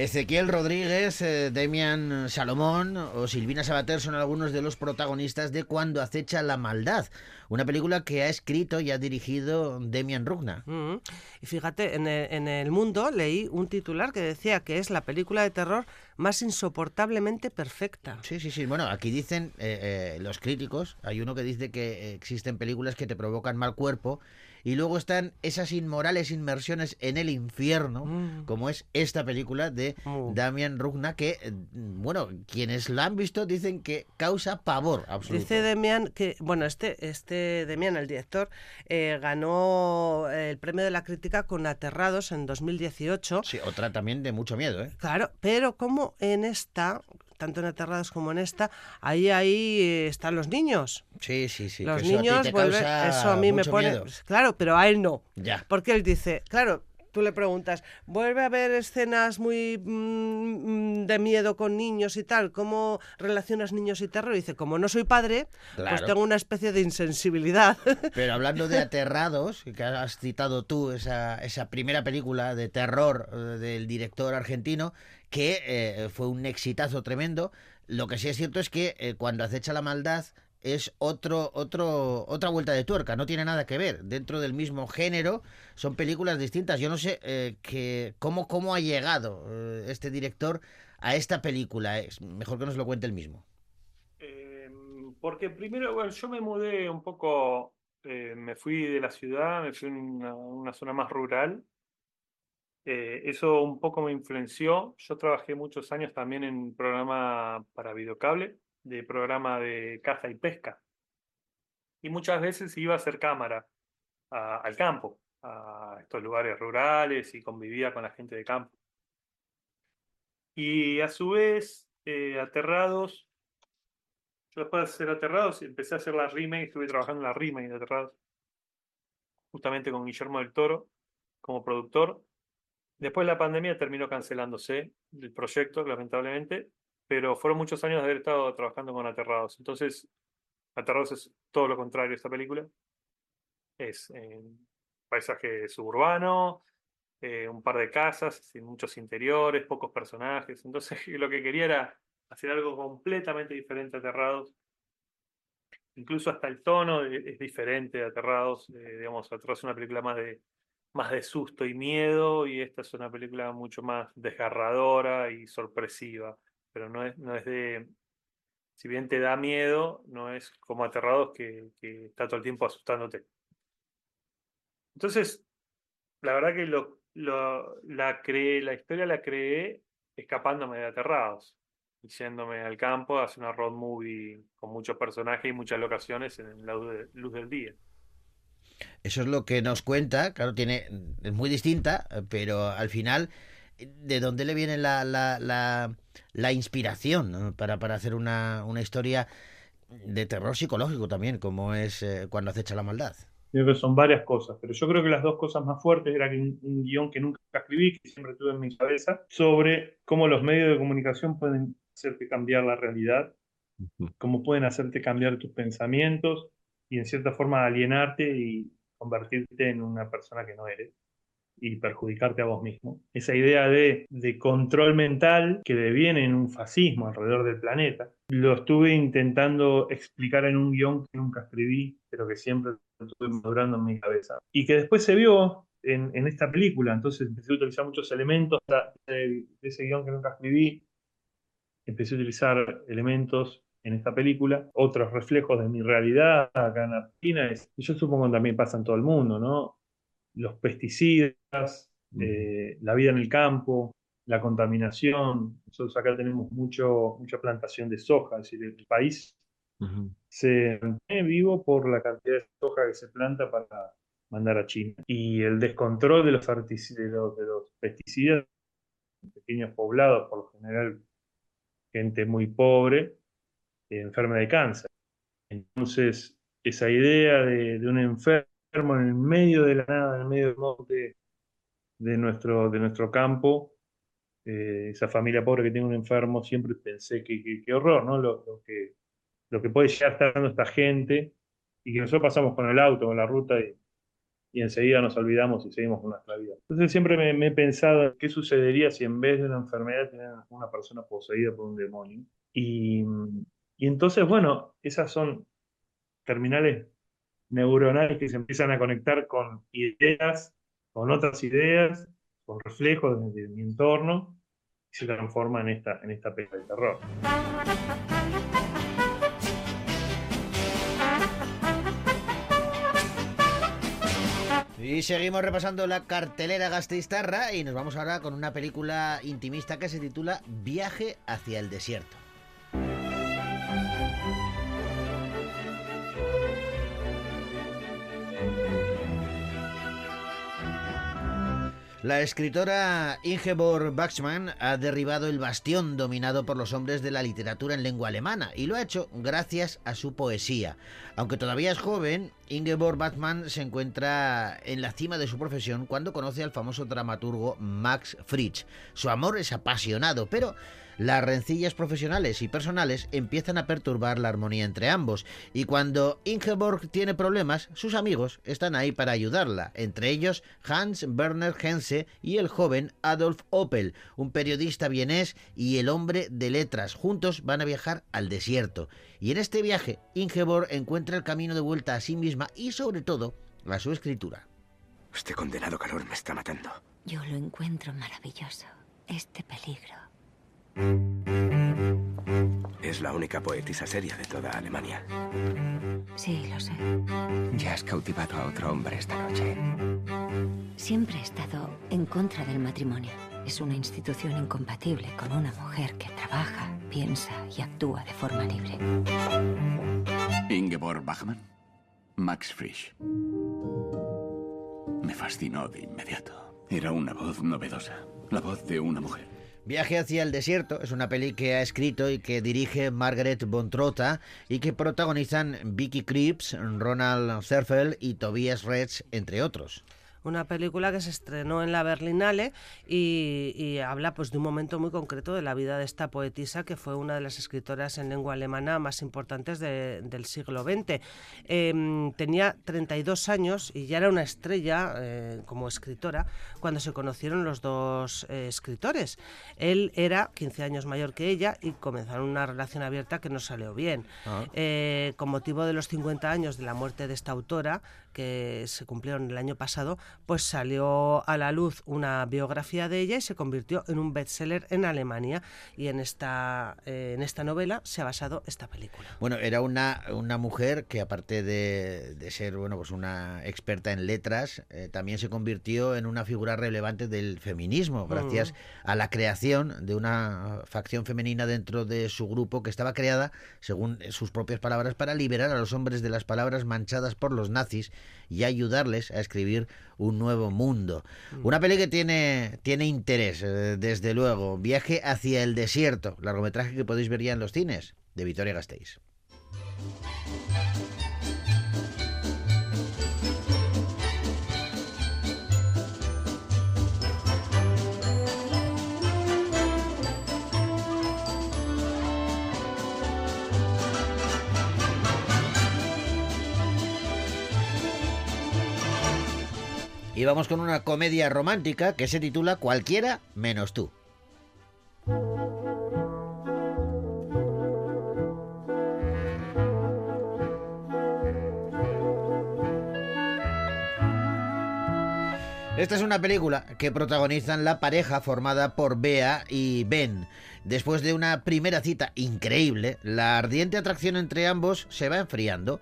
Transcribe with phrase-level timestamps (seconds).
[0.00, 6.00] Ezequiel Rodríguez, eh, Demian Salomón o Silvina Sabater son algunos de los protagonistas de Cuando
[6.00, 7.08] acecha la maldad,
[7.50, 10.62] una película que ha escrito y ha dirigido Demian Rugna.
[10.64, 11.02] Mm.
[11.42, 15.02] Y fíjate, en el, en el mundo leí un titular que decía que es la
[15.02, 15.84] película de terror
[16.16, 18.16] más insoportablemente perfecta.
[18.22, 18.64] Sí, sí, sí.
[18.64, 23.06] Bueno, aquí dicen eh, eh, los críticos, hay uno que dice que existen películas que
[23.06, 24.18] te provocan mal cuerpo
[24.64, 28.44] y luego están esas inmorales inmersiones en el infierno, Mm.
[28.44, 30.34] como es esta película de Mm.
[30.34, 35.40] Damian Rugna, que, eh, bueno, quienes la han visto dicen que causa pavor absoluto.
[35.42, 38.50] Dice Demian que, bueno, este, este Demian, el director,
[38.88, 43.42] eh, ganó el premio de la crítica con Aterrados en 2018.
[43.44, 44.90] Sí, otra también de mucho miedo, ¿eh?
[44.98, 47.02] Claro, pero como en esta,
[47.40, 48.70] tanto en Aterrados como en esta,
[49.00, 51.04] ahí ahí eh, están los niños.
[51.20, 51.84] Sí, sí, sí.
[51.84, 54.04] los que eso a niños vuelven, eso a mí me pone, miedo.
[54.26, 55.24] claro, pero a él no.
[55.36, 55.64] Ya.
[55.66, 61.56] Porque él dice, claro, tú le preguntas, ¿vuelve a haber escenas muy mm, de miedo
[61.56, 62.52] con niños y tal?
[62.52, 64.34] ¿Cómo relacionas niños y terror?
[64.34, 67.76] Y dice, como no soy padre, pues tengo una especie de insensibilidad.
[68.14, 73.36] Pero hablando de aterrados, que has citado tú esa, esa primera película de terror eh,
[73.58, 74.92] del director argentino,
[75.30, 77.52] que eh, fue un exitazo tremendo,
[77.86, 80.26] lo que sí es cierto es que eh, cuando acecha la maldad
[80.62, 84.02] es otro, otro, otra vuelta de tuerca, no tiene nada que ver.
[84.04, 85.42] Dentro del mismo género
[85.74, 86.80] son películas distintas.
[86.80, 90.60] Yo no sé eh, cómo, cómo ha llegado eh, este director
[90.98, 91.98] a esta película.
[91.98, 93.44] Es mejor que nos lo cuente él mismo.
[94.18, 94.70] Eh,
[95.20, 97.72] porque primero, yo me mudé un poco,
[98.04, 101.64] me fui de la ciudad, me fui a una zona más rural.
[102.84, 104.94] Eh, eso un poco me influenció.
[104.98, 110.80] Yo trabajé muchos años también en programa para videocable, de programa de caza y pesca.
[112.02, 113.66] Y muchas veces iba a hacer cámara
[114.30, 118.76] al campo, a estos lugares rurales y convivía con la gente de campo.
[120.54, 123.26] Y a su vez, eh, Aterrados,
[124.50, 127.68] yo después de hacer Aterrados empecé a hacer la remake, estuve trabajando en la remake
[127.68, 128.12] de Aterrados,
[129.52, 130.88] justamente con Guillermo del Toro
[131.40, 132.22] como productor.
[133.00, 136.68] Después de la pandemia terminó cancelándose el proyecto, lamentablemente,
[137.08, 139.58] pero fueron muchos años de haber estado trabajando con Aterrados.
[139.58, 140.06] Entonces,
[140.74, 142.66] Aterrados es todo lo contrario a esta película.
[143.78, 144.42] Es eh,
[145.08, 146.62] paisaje suburbano,
[147.22, 150.62] eh, un par de casas, sin muchos interiores, pocos personajes.
[150.66, 151.98] Entonces, lo que quería era
[152.28, 154.54] hacer algo completamente diferente a Aterrados.
[155.94, 158.68] Incluso hasta el tono es diferente de Aterrados.
[158.68, 160.42] eh, digamos, Aterrados es una película más de,
[160.92, 166.38] más de susto y miedo, y esta es una película mucho más desgarradora y sorpresiva.
[166.72, 167.88] Pero no es, no es de.
[168.76, 173.26] Si bien te da miedo, no es como Aterrados que, está todo el tiempo asustándote.
[174.94, 175.44] Entonces,
[176.22, 179.82] la verdad que lo, lo- la creé, la historia la creé
[180.16, 181.56] escapándome de Aterrados,
[182.02, 186.64] yéndome al campo a hacer una road movie con muchos personajes y muchas locaciones en
[186.66, 186.74] la
[187.14, 187.74] luz del día.
[189.02, 190.86] Eso es lo que nos cuenta, claro, tiene,
[191.22, 193.30] es muy distinta, pero al final
[193.78, 195.94] ¿de dónde le viene la, la, la,
[196.32, 197.54] la inspiración ¿no?
[197.56, 199.26] para, para hacer una, una historia
[199.88, 203.14] de terror psicológico también, como es eh, cuando acecha la maldad?
[203.52, 206.30] Creo que son varias cosas, pero yo creo que las dos cosas más fuertes era
[206.30, 210.28] que un, un guion que nunca escribí, que siempre tuve en mi cabeza, sobre cómo
[210.28, 213.34] los medios de comunicación pueden hacerte cambiar la realidad,
[214.18, 216.48] cómo pueden hacerte cambiar tus pensamientos
[216.90, 220.92] y en cierta forma alienarte y convertirte en una persona que no eres
[221.60, 223.00] y perjudicarte a vos mismo.
[223.12, 224.06] Esa idea de,
[224.38, 230.56] control mental que deviene en un fascismo alrededor del planeta, lo estuve intentando explicar en
[230.56, 234.38] un guion que nunca escribí, pero que siempre estuve madurando en mi cabeza.
[234.52, 238.58] Y que después se vio en, en esta película, entonces empecé a utilizar muchos elementos
[239.06, 240.82] de, de ese guion que nunca escribí,
[241.86, 247.50] empecé a utilizar elementos en esta película, otros reflejos de mi realidad acá en Argentina,
[247.50, 249.76] es- y yo supongo que también pasa en todo el mundo, ¿no?
[250.34, 253.92] Los pesticidas, eh, la vida en el campo,
[254.26, 255.60] la contaminación.
[255.66, 259.36] Nosotros acá tenemos mucho, mucha plantación de soja, es decir, el país
[260.28, 263.92] se mantiene vivo por la cantidad de soja que se planta para
[264.30, 264.94] mandar a China.
[265.06, 268.44] Y el descontrol de los, de los, de los pesticidas
[269.22, 271.02] en pequeños poblados, por lo general
[271.92, 273.16] gente muy pobre,
[273.90, 274.90] enferma de cáncer.
[275.50, 278.46] Entonces, esa idea de, de un enfermo
[278.96, 281.16] en el medio de la nada, en el medio del monte
[281.98, 283.72] de nuestro, de nuestro campo,
[284.46, 288.18] eh, esa familia pobre que tiene un enfermo, siempre pensé que que- qué horror, ¿no?
[288.18, 288.94] Lo, lo que,
[289.50, 291.34] lo que puede llegar a estar dando esta gente
[291.84, 293.76] y que nosotros pasamos con el auto, con la ruta y,
[294.52, 296.54] y enseguida nos olvidamos y seguimos con nuestra vida.
[296.62, 300.30] Entonces siempre me, me he pensado qué sucedería si en vez de una enfermedad tener
[300.50, 302.24] una persona poseída por un demonio.
[302.52, 303.04] Y,
[303.80, 305.46] y entonces, bueno, esas son
[306.26, 306.86] terminales
[307.48, 310.54] neuronales que se empiezan a conectar con ideas,
[310.92, 312.06] con otras ideas,
[312.44, 314.38] con reflejos de, mi entorno
[314.92, 316.98] y se transforma en esta, en esta de terror.
[324.78, 329.88] Y seguimos repasando la cartelera gastistarra y nos vamos ahora con una película intimista que
[329.88, 332.19] se titula Viaje hacia el desierto.
[342.02, 347.74] La escritora Ingeborg Bachmann ha derribado el bastión dominado por los hombres de la literatura
[347.74, 350.78] en lengua alemana y lo ha hecho gracias a su poesía.
[351.14, 356.14] Aunque todavía es joven, Ingeborg Bachmann se encuentra en la cima de su profesión cuando
[356.14, 358.64] conoce al famoso dramaturgo Max Frisch.
[358.94, 360.56] Su amor es apasionado, pero
[361.00, 365.24] las rencillas profesionales y personales empiezan a perturbar la armonía entre ambos,
[365.54, 371.54] y cuando Ingeborg tiene problemas, sus amigos están ahí para ayudarla, entre ellos Hans Werner
[371.58, 376.92] Hense y el joven Adolf Opel, un periodista vienés y el hombre de letras.
[376.92, 378.90] Juntos van a viajar al desierto,
[379.20, 383.00] y en este viaje Ingeborg encuentra el camino de vuelta a sí misma y sobre
[383.00, 383.34] todo
[383.66, 384.46] a su escritura.
[385.14, 386.68] Este condenado calor me está matando.
[387.06, 388.66] Yo lo encuentro maravilloso,
[389.06, 390.09] este peligro.
[392.82, 395.04] Es la única poetisa seria de toda Alemania.
[396.16, 396.72] Sí, lo sé.
[397.56, 399.56] Ya has cautivado a otro hombre esta noche.
[400.76, 403.12] Siempre he estado en contra del matrimonio.
[403.46, 408.78] Es una institución incompatible con una mujer que trabaja, piensa y actúa de forma libre.
[410.50, 411.40] Ingeborg Bachmann,
[412.16, 412.94] Max Frisch.
[415.02, 416.66] Me fascinó de inmediato.
[416.68, 417.96] Era una voz novedosa,
[418.30, 419.39] la voz de una mujer.
[419.70, 423.70] Viaje hacia el desierto es una peli que ha escrito y que dirige Margaret von
[423.70, 429.84] Trotta y que protagonizan Vicky Krieps, Ronald Zerfeld y Tobias Retz, entre otros.
[430.22, 432.52] Una película que se estrenó en la Berlinale
[432.86, 436.62] y, y habla pues de un momento muy concreto de la vida de esta poetisa
[436.64, 441.00] que fue una de las escritoras en lengua alemana más importantes de- del siglo XX.
[441.44, 446.26] Em, tenía 32 años y ya era una estrella eh, como escritora
[446.60, 449.18] cuando se conocieron los dos eh, escritores.
[449.56, 453.74] Él era 15 años mayor que ella y comenzaron una relación abierta que no salió
[453.74, 454.04] bien.
[454.52, 458.84] Eh, con motivo de los 50 años de la muerte de esta autora, que se
[458.86, 463.34] cumplieron el año pasado, pues salió a la luz una biografía de ella y se
[463.34, 465.42] convirtió en un bestseller en Alemania.
[465.76, 469.08] Y en esta, eh, en esta novela se ha basado esta película.
[469.18, 474.06] Bueno, era una, una mujer que aparte de, de ser bueno, pues una experta en
[474.06, 478.54] letras, eh, también se convirtió en una figura relevante del feminismo, gracias
[478.84, 483.98] a la creación de una facción femenina dentro de su grupo que estaba creada, según
[484.10, 487.90] sus propias palabras, para liberar a los hombres de las palabras manchadas por los nazis
[488.28, 489.66] y ayudarles a escribir
[490.00, 491.04] un nuevo mundo.
[491.42, 494.58] Una peli que tiene, tiene interés, eh, desde luego.
[494.58, 499.00] Viaje hacia el desierto, largometraje que podéis ver ya en los cines, de Victoria Gasteiz.
[520.20, 523.90] Y vamos con una comedia romántica que se titula Cualquiera menos tú.
[535.78, 540.28] Esta es una película que protagonizan la pareja formada por Bea y Ben.
[540.64, 545.80] Después de una primera cita increíble, la ardiente atracción entre ambos se va enfriando.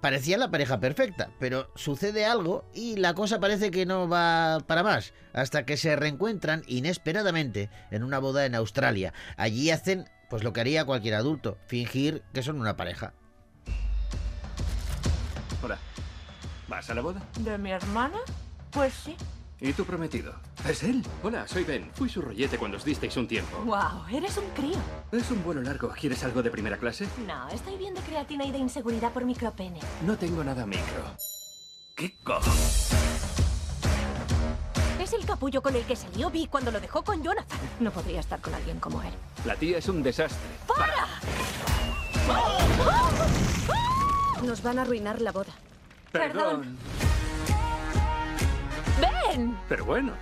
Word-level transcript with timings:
Parecía 0.00 0.36
la 0.36 0.50
pareja 0.50 0.80
perfecta, 0.80 1.30
pero 1.38 1.70
sucede 1.74 2.26
algo 2.26 2.64
y 2.74 2.96
la 2.96 3.14
cosa 3.14 3.40
parece 3.40 3.70
que 3.70 3.86
no 3.86 4.08
va 4.08 4.58
para 4.66 4.82
más, 4.82 5.14
hasta 5.32 5.64
que 5.64 5.78
se 5.78 5.96
reencuentran 5.96 6.62
inesperadamente 6.66 7.70
en 7.90 8.02
una 8.02 8.18
boda 8.18 8.44
en 8.44 8.54
Australia. 8.54 9.14
Allí 9.36 9.70
hacen 9.70 10.08
pues 10.28 10.44
lo 10.44 10.52
que 10.52 10.60
haría 10.60 10.84
cualquier 10.84 11.14
adulto, 11.14 11.56
fingir 11.66 12.22
que 12.34 12.42
son 12.42 12.60
una 12.60 12.76
pareja. 12.76 13.14
Hola. 15.62 15.78
¿Vas 16.68 16.90
a 16.90 16.94
la 16.94 17.00
boda? 17.00 17.22
¿De 17.38 17.56
mi 17.56 17.70
hermana? 17.70 18.18
Pues 18.70 18.92
sí. 18.92 19.16
¿Y 19.60 19.72
tu 19.72 19.84
prometido? 19.84 20.34
¿Es 20.68 20.84
él? 20.84 21.04
Hola, 21.22 21.48
soy 21.48 21.64
Ben. 21.64 21.90
Fui 21.94 22.08
su 22.08 22.22
rollete 22.22 22.58
cuando 22.58 22.76
os 22.76 22.84
disteis 22.84 23.16
un 23.16 23.26
tiempo. 23.26 23.58
Wow, 23.64 24.06
eres 24.12 24.36
un 24.36 24.48
crío. 24.50 24.76
Es 25.10 25.30
un 25.32 25.42
vuelo 25.42 25.60
largo. 25.60 25.88
¿Quieres 25.98 26.22
algo 26.22 26.42
de 26.44 26.50
primera 26.50 26.76
clase? 26.76 27.08
No, 27.26 27.48
estoy 27.48 27.76
bien 27.76 27.92
de 27.94 28.00
creatina 28.02 28.44
y 28.44 28.52
de 28.52 28.58
inseguridad 28.58 29.12
por 29.12 29.24
micropene. 29.24 29.80
No 30.06 30.16
tengo 30.16 30.44
nada 30.44 30.64
micro. 30.64 31.02
¿Qué 31.96 32.16
cojo? 32.22 32.48
Es 35.00 35.12
el 35.12 35.26
capullo 35.26 35.60
con 35.60 35.74
el 35.74 35.82
que 35.84 35.96
salió 35.96 36.30
Vi 36.30 36.46
cuando 36.46 36.70
lo 36.70 36.78
dejó 36.78 37.02
con 37.02 37.20
Jonathan. 37.24 37.58
No 37.80 37.90
podría 37.90 38.20
estar 38.20 38.40
con 38.40 38.54
alguien 38.54 38.78
como 38.78 39.02
él. 39.02 39.12
La 39.44 39.56
tía 39.56 39.78
es 39.78 39.88
un 39.88 40.04
desastre. 40.04 40.38
Nos 44.44 44.62
van 44.62 44.78
a 44.78 44.82
arruinar 44.82 45.20
la 45.20 45.32
boda. 45.32 45.52
Perdón. 46.12 46.78
¡Ven! 49.00 49.56
Pero 49.68 49.84
bueno. 49.84 50.12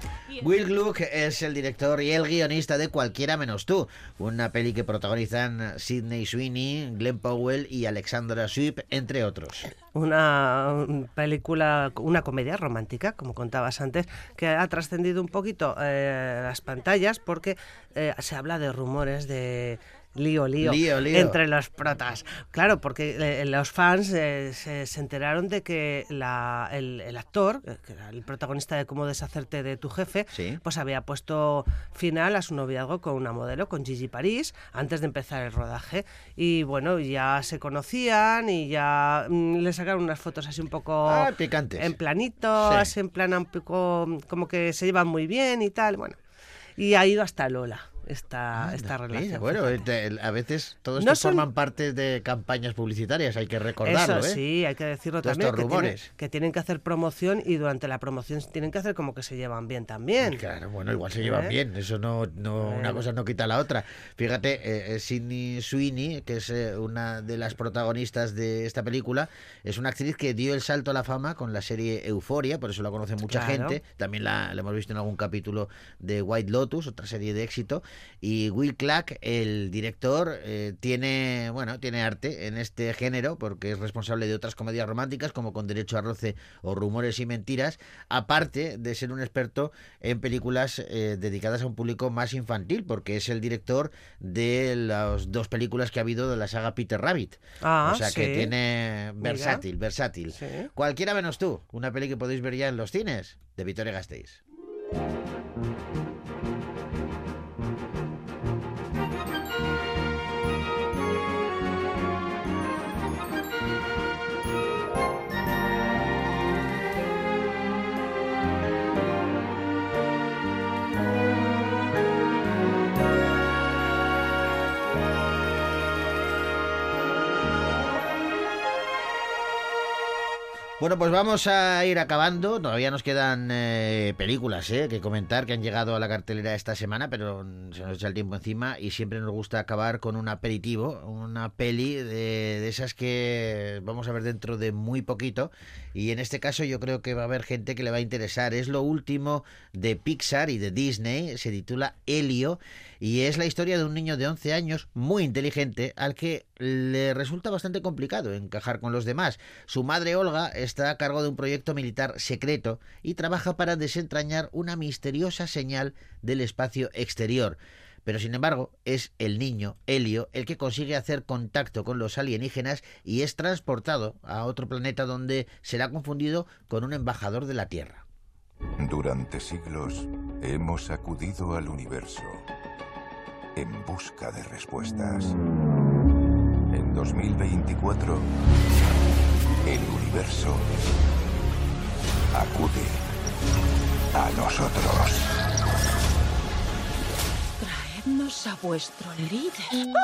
Will 0.43 0.67
Gluck 0.67 1.01
es 1.01 1.43
el 1.43 1.55
director 1.55 2.03
y 2.03 2.13
el 2.13 2.25
guionista 2.25 2.77
de 2.77 2.89
Cualquiera 2.89 3.37
menos 3.37 3.65
tú, 3.65 3.89
una 4.19 4.53
peli 4.53 4.73
que 4.73 4.85
protagonizan 4.85 5.79
Sidney 5.79 6.27
Sweeney, 6.27 6.91
Glenn 6.97 7.19
Powell 7.19 7.67
y 7.71 7.87
Alexandra 7.87 8.49
Swift, 8.49 8.81
entre 8.91 9.25
otros. 9.25 9.67
Una 9.95 10.85
um, 10.87 11.07
película, 11.07 11.93
una 11.97 12.23
comedia 12.23 12.57
romántica, 12.57 13.13
como 13.13 13.35
contabas 13.35 13.81
antes, 13.81 14.07
que 14.37 14.49
ha 14.49 14.67
trascendido 14.69 15.23
un 15.23 15.29
poquito 15.29 15.75
eh, 15.81 16.41
las 16.43 16.61
pantallas 16.61 17.19
porque 17.19 17.57
eh, 17.95 18.15
se 18.19 18.37
habla 18.37 18.59
de 18.59 18.73
rumores 18.73 19.27
de 19.27 19.79
lío, 20.17 20.49
lío, 20.49 20.73
Lío, 20.73 21.01
lío. 21.01 21.19
entre 21.19 21.47
los 21.47 21.71
protas. 21.71 22.25
Claro, 22.51 22.81
porque 22.81 23.17
eh, 23.41 23.45
los 23.47 23.71
fans 23.71 24.13
eh, 24.13 24.53
se, 24.55 24.87
se 24.87 25.01
enteraron 25.01 25.49
de 25.49 25.63
que 25.63 26.05
la- 26.09 26.69
el, 26.73 27.01
el 27.01 27.17
actor, 27.17 27.61
eh, 27.67 27.77
que 27.87 27.93
era 27.93 28.09
el 28.11 28.23
protagonista 28.23 28.77
de 28.77 28.87
Cómo 28.87 29.07
deshacerte 29.07 29.63
de 29.63 29.77
tu 29.77 29.89
jefe, 29.91 30.27
Sí. 30.31 30.59
pues 30.63 30.79
había 30.79 31.03
puesto 31.03 31.65
final 31.93 32.37
a 32.37 32.43
su 32.43 32.55
noviazgo 32.55 33.01
con 33.01 33.15
una 33.15 33.33
modelo, 33.33 33.69
con 33.69 33.85
Gigi 33.85 34.09
París, 34.09 34.55
antes 34.73 35.01
de 35.01 35.07
empezar 35.07 35.43
el 35.43 35.53
rodaje. 35.53 36.05
Y 36.37 36.63
bueno, 36.63 36.99
ya 36.99 37.41
se 37.43 37.59
conocían 37.59 38.49
y 38.49 38.69
ya 38.69 39.27
mm, 39.29 39.57
le 39.59 39.73
sacaron 39.73 40.03
unas 40.05 40.19
fotos 40.21 40.47
así 40.47 40.61
un 40.61 40.69
poco 40.69 41.09
Ah, 41.11 41.33
picantes. 41.37 41.83
en 41.85 41.95
planitos, 41.95 42.89
Sí. 42.89 43.01
en 43.01 43.09
plan 43.11 43.33
un 43.35 43.47
poco 43.47 44.07
como 44.29 44.49
que 44.49 44.73
se 44.73 44.87
llevan 44.87 45.07
muy 45.07 45.27
bien 45.27 45.63
y 45.63 45.71
tal, 45.71 45.97
bueno. 45.97 46.17
Y 46.77 46.95
ha 46.95 47.07
ido 47.07 47.23
hasta 47.23 47.49
Lola 47.49 47.81
esta, 48.07 48.73
esta 48.75 48.95
Mira, 48.99 49.07
relación. 49.09 49.41
bueno, 49.41 49.65
fíjate. 49.67 50.19
a 50.21 50.31
veces 50.31 50.77
todo 50.83 51.01
No 51.01 51.15
son- 51.15 51.33
forman 51.33 51.53
parte 51.53 51.93
de 51.93 52.23
campañas 52.23 52.75
publicitarias, 52.75 53.37
hay 53.37 53.47
que 53.47 53.59
recordarlo, 53.59 54.19
Eso 54.19 54.27
¿eh? 54.29 54.35
sí, 54.35 54.65
hay 54.65 54.75
que 54.75 54.85
decirlo 54.85 55.23
Todos 55.23 55.37
también. 55.39 55.49
estos 55.49 55.57
Que 55.65 55.69
tienen, 55.69 55.71
rumores. 55.85 56.13
que 56.17 56.29
tienen 56.29 56.53
que 56.53 56.59
hacer 56.59 56.81
promoción 56.81 57.43
y 57.45 57.57
durante 57.57 57.89
la 57.89 57.99
promoción 57.99 58.41
tienen 58.53 58.71
que 58.71 58.79
hacer 58.79 58.95
como 58.95 59.15
que 59.15 59.23
se 59.23 59.37
llevan 59.37 59.69
bien 59.69 59.87
también. 59.87 60.37
Claro, 60.37 60.71
bueno, 60.71 60.93
igual 60.93 61.11
se 61.13 61.23
llevan 61.23 61.47
¿Eh? 61.47 61.49
bien, 61.49 61.77
eso 61.77 61.99
no, 61.99 62.27
no 62.37 62.69
una 62.71 62.93
cosa 62.93 63.13
no 63.13 63.25
quita 63.25 63.47
la 63.47 63.59
otra. 63.59 63.85
Fíjate, 64.17 64.55
eh, 64.55 64.95
eh, 64.95 65.01
Sydney 65.01 65.61
Sweeney, 65.63 66.23
que 66.23 66.37
es 66.37 66.51
eh, 66.51 66.77
una 66.77 67.23
de 67.23 67.37
las 67.39 67.55
protagonistas 67.55 68.35
de 68.35 68.67
esta 68.67 68.83
película, 68.83 69.29
es 69.65 69.79
una 69.79 69.89
actriz 69.91 70.17
que 70.17 70.35
dio 70.35 70.55
el 70.55 70.61
salto 70.61 70.91
a 70.91 70.95
la 70.95 71.05
fama 71.05 71.35
con 71.35 71.53
la 71.53 71.63
serie 71.63 72.07
Euforia, 72.07 72.59
por 72.61 72.71
eso 72.71 72.83
la 72.83 72.91
conoce 72.91 73.17
mucha 73.17 73.45
Claro. 73.45 73.69
gente. 73.69 73.83
También 73.97 74.25
la, 74.25 74.55
la 74.55 74.61
hemos 74.61 74.75
visto 74.75 74.93
en 74.93 74.97
algún 74.99 75.17
capítulo 75.17 75.69
de 75.99 76.23
White 76.23 76.51
Lotus, 76.51 76.87
otra 76.87 77.07
serie 77.07 77.35
de 77.35 77.43
éxito. 77.43 77.83
Y 78.21 78.51
Will 78.51 78.77
Clack, 78.77 79.19
el 79.21 79.71
director, 79.71 80.39
eh, 80.43 80.75
tiene, 80.81 81.51
bueno, 81.53 81.79
tiene 81.81 82.03
arte 82.03 82.47
en 82.47 82.57
este 82.57 82.93
género 82.95 83.39
porque 83.39 83.73
es 83.73 83.79
responsable 83.79 84.27
de 84.27 84.35
otras 84.35 84.55
comedias 84.55 84.89
románticas 84.89 85.33
como 85.33 85.53
Con 85.53 85.67
Derecho 85.67 85.99
a 85.99 86.01
Roce 86.01 86.37
o 86.63 86.75
Rumores 86.75 87.21
y 87.21 87.27
Mentiras, 87.27 87.79
aparte 88.09 88.79
de 88.79 88.95
ser 88.95 89.13
un 89.13 89.21
experto 89.21 89.73
en 90.01 90.21
películas 90.21 90.79
eh, 90.79 91.17
dedicadas 91.19 91.63
a 91.63 91.67
un 91.67 91.75
público 91.75 92.11
más 92.11 92.33
infantil, 92.33 92.85
porque 92.85 93.17
es 93.17 93.29
el 93.29 93.41
director 93.41 93.91
de 94.21 94.75
las 94.77 95.31
dos 95.31 95.49
películas 95.49 95.91
que 95.91 96.01
ha 96.01 96.03
habido 96.03 96.31
de 96.31 96.37
la 96.37 96.49
saga 96.49 96.75
Peter 96.75 97.01
Rabbit. 97.01 97.37
Ah, 97.63 97.93
o 97.95 97.99
sea 97.99 98.11
que 98.11 98.35
tiene 98.35 99.13
Mira. 99.15 99.33
versátil, 99.33 99.77
versátil. 99.77 100.33
Sí. 100.33 100.47
Cualquiera 100.75 101.15
menos 101.15 101.39
tú, 101.39 101.63
una 101.73 101.93
peli 101.93 102.09
que 102.09 102.17
podéis 102.17 102.41
ver 102.41 102.57
ya 102.57 102.69
en 102.69 102.77
los 102.77 102.91
cines, 102.91 103.39
de 103.57 103.65
Victoria 103.65 103.93
Gasteiz. 103.93 104.43
Bueno, 130.79 130.99
pues 130.99 131.11
vamos 131.11 131.47
a 131.47 131.87
ir 131.87 131.99
acabando. 131.99 132.61
Todavía 132.61 132.91
nos 132.91 133.03
quedan 133.03 133.49
eh, 133.51 134.13
películas 134.19 134.69
eh, 134.71 134.89
que 134.91 135.01
comentar 135.01 135.47
que 135.47 135.55
han 135.55 135.63
llegado 135.63 135.97
a 135.97 135.99
la 135.99 136.07
cartelera 136.07 136.55
esta 136.55 136.75
semana, 136.75 137.09
pero 137.09 137.45
mm, 137.45 137.73
se 137.73 137.83
nos 137.83 137.97
echa 137.97 138.09
el 138.09 138.13
tiempo 138.13 138.35
encima 138.35 138.79
y 138.79 138.91
siempre 138.91 139.21
nos 139.21 139.31
gusta 139.31 139.59
acabar 139.59 140.01
con 140.01 140.17
un 140.17 140.29
aperitivo, 140.29 141.01
una 141.07 141.51
peli 141.55 141.95
de, 141.95 142.05
de 142.05 142.69
esas 142.69 142.93
que 142.93 143.81
vamos 143.85 144.07
a 144.07 144.13
ver 144.13 144.23
dentro 144.23 144.59
de 144.59 144.73
muy 144.73 145.01
poquito. 145.01 145.51
Y 145.95 146.11
en 146.11 146.19
este 146.19 146.41
caso 146.41 146.63
yo 146.63 146.79
creo 146.79 147.01
que 147.01 147.15
va 147.15 147.23
a 147.23 147.25
haber 147.25 147.43
gente 147.43 147.75
que 147.75 147.83
le 147.83 147.91
va 147.91 147.97
a 147.97 148.01
interesar. 148.01 148.53
Es 148.53 148.69
lo 148.69 148.83
último 148.83 149.45
de 149.73 149.97
Pixar 149.97 150.51
y 150.51 150.59
de 150.59 150.73
Disney. 150.73 151.39
Se 151.39 151.51
titula 151.51 151.95
Helio 152.05 152.59
y 153.01 153.23
es 153.23 153.39
la 153.39 153.47
historia 153.47 153.79
de 153.79 153.85
un 153.85 153.95
niño 153.95 154.17
de 154.17 154.27
11 154.27 154.53
años 154.53 154.89
muy 154.95 155.25
inteligente 155.25 155.93
al 155.97 156.15
que 156.15 156.47
le 156.57 157.15
resulta 157.15 157.51
bastante 157.51 157.83
complicado 157.83 158.35
encajar 158.35 158.81
con 158.81 158.93
los 158.93 159.05
demás. 159.05 159.39
Su 159.67 159.85
madre 159.85 160.17
Olga 160.17 160.49
está 160.49 160.91
a 160.91 160.97
cargo 160.97 161.23
de 161.23 161.29
un 161.29 161.37
proyecto 161.37 161.75
militar 161.75 162.15
secreto 162.19 162.81
y 163.03 163.15
trabaja 163.15 163.57
para 163.57 163.77
desentrañar 163.77 164.49
una 164.53 164.77
misteriosa 164.77 165.47
señal 165.47 165.95
del 166.23 166.41
espacio 166.41 166.91
exterior. 166.95 167.59
Pero 168.05 168.21
sin 168.21 168.37
embargo, 168.37 168.71
es 168.85 169.13
el 169.19 169.41
niño, 169.41 169.79
Helio, 169.89 170.29
el 170.33 170.45
que 170.45 170.57
consigue 170.57 170.95
hacer 170.95 171.25
contacto 171.25 171.83
con 171.83 171.99
los 171.99 172.19
alienígenas 172.19 172.85
y 173.03 173.23
es 173.23 173.35
transportado 173.35 174.15
a 174.23 174.45
otro 174.45 174.69
planeta 174.69 175.07
donde 175.07 175.49
será 175.61 175.91
confundido 175.91 176.47
con 176.69 176.85
un 176.85 176.93
embajador 176.93 177.47
de 177.47 177.55
la 177.55 177.69
Tierra. 177.69 178.07
Durante 178.89 179.41
siglos 179.41 180.07
hemos 180.41 180.91
acudido 180.91 181.57
al 181.57 181.69
universo 181.69 182.23
en 183.57 183.85
busca 183.87 184.31
de 184.31 184.43
respuestas. 184.45 185.25
En 185.25 186.93
2024, 186.95 188.19
el 189.67 189.81
universo 189.89 190.55
acude 192.35 192.87
a 194.15 194.31
nosotros. 194.37 195.23
Traednos 197.61 198.47
a 198.47 198.55
vuestro 198.57 199.11
líder. 199.31 199.95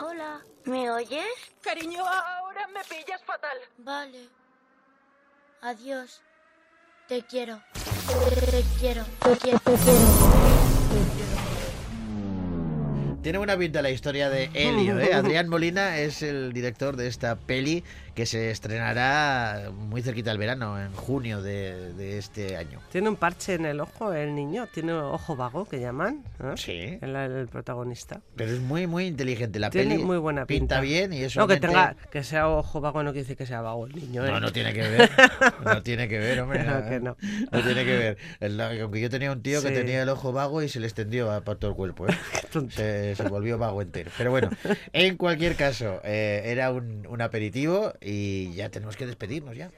Hola, 0.00 0.40
¿me 0.64 0.90
oyes? 0.90 1.24
Cariño, 1.62 2.04
ahora 2.04 2.66
me 2.66 2.80
pillas 2.84 3.22
fatal. 3.24 3.58
Vale. 3.78 4.28
Adiós. 5.60 6.20
Te 7.06 7.22
quiero. 7.22 7.60
Te 8.06 8.64
quiero. 8.80 9.04
Te 9.20 9.36
quiero. 9.38 9.58
Te 9.60 9.72
quiero. 9.74 10.41
Tiene 13.22 13.38
buena 13.38 13.56
pinta 13.56 13.82
la 13.82 13.90
historia 13.90 14.28
de 14.30 14.50
Helio, 14.52 14.98
¿eh? 14.98 15.14
Adrián 15.14 15.48
Molina 15.48 15.98
es 15.98 16.22
el 16.22 16.52
director 16.52 16.96
de 16.96 17.06
esta 17.06 17.36
peli 17.36 17.84
que 18.16 18.26
se 18.26 18.50
estrenará 18.50 19.70
muy 19.72 20.02
cerquita 20.02 20.30
del 20.30 20.38
verano, 20.38 20.78
en 20.78 20.92
junio 20.92 21.40
de, 21.40 21.92
de 21.94 22.18
este 22.18 22.56
año. 22.56 22.80
Tiene 22.90 23.08
un 23.08 23.16
parche 23.16 23.54
en 23.54 23.64
el 23.64 23.80
ojo 23.80 24.12
el 24.12 24.34
niño, 24.34 24.66
tiene 24.74 24.92
ojo 24.92 25.36
vago 25.36 25.64
que 25.66 25.78
llaman. 25.80 26.22
¿no? 26.40 26.56
Sí. 26.56 26.98
El, 27.00 27.14
el 27.14 27.46
protagonista. 27.48 28.20
Pero 28.36 28.50
es 28.52 28.60
muy, 28.60 28.86
muy 28.88 29.06
inteligente. 29.06 29.60
La 29.60 29.70
tiene 29.70 29.94
peli 29.94 30.04
muy 30.04 30.18
buena 30.18 30.44
pinta 30.44 30.80
pinta. 30.80 30.80
bien 30.80 31.12
y 31.12 31.22
eso. 31.22 31.38
No, 31.40 31.46
que 31.46 31.58
tenga 31.58 31.94
que 32.10 32.24
sea 32.24 32.48
ojo 32.48 32.80
vago 32.80 33.02
no 33.04 33.12
quiere 33.12 33.22
decir 33.22 33.36
que 33.36 33.46
sea 33.46 33.60
vago 33.62 33.86
el 33.86 33.94
niño. 33.94 34.26
¿eh? 34.26 34.30
No, 34.32 34.40
no 34.40 34.52
tiene 34.52 34.72
que 34.74 34.80
ver. 34.82 35.10
No 35.64 35.80
tiene 35.82 36.08
que 36.08 36.18
ver, 36.18 36.40
hombre. 36.40 36.64
No, 36.64 36.84
que 36.88 36.98
no. 37.00 37.16
No 37.52 37.62
tiene 37.62 37.84
que 37.84 38.16
ver. 38.40 38.80
Aunque 38.82 39.00
yo 39.00 39.08
tenía 39.08 39.30
un 39.30 39.42
tío 39.42 39.62
que 39.62 39.70
tenía 39.70 40.02
el 40.02 40.08
ojo 40.08 40.32
vago 40.32 40.60
y 40.60 40.68
se 40.68 40.80
le 40.80 40.86
extendió 40.86 41.30
a- 41.30 41.40
por 41.42 41.56
todo 41.56 41.70
el 41.70 41.76
cuerpo. 41.76 42.08
¿eh? 42.08 42.12
Se, 42.70 43.11
se 43.14 43.28
volvió 43.28 43.58
vago 43.58 43.82
entero. 43.82 44.10
Pero 44.16 44.30
bueno, 44.30 44.50
en 44.92 45.16
cualquier 45.16 45.56
caso, 45.56 46.00
eh, 46.04 46.42
era 46.46 46.70
un, 46.70 47.06
un 47.08 47.20
aperitivo 47.20 47.92
y 48.00 48.52
ya 48.54 48.68
tenemos 48.70 48.96
que 48.96 49.06
despedirnos 49.06 49.56
ya. 49.56 49.70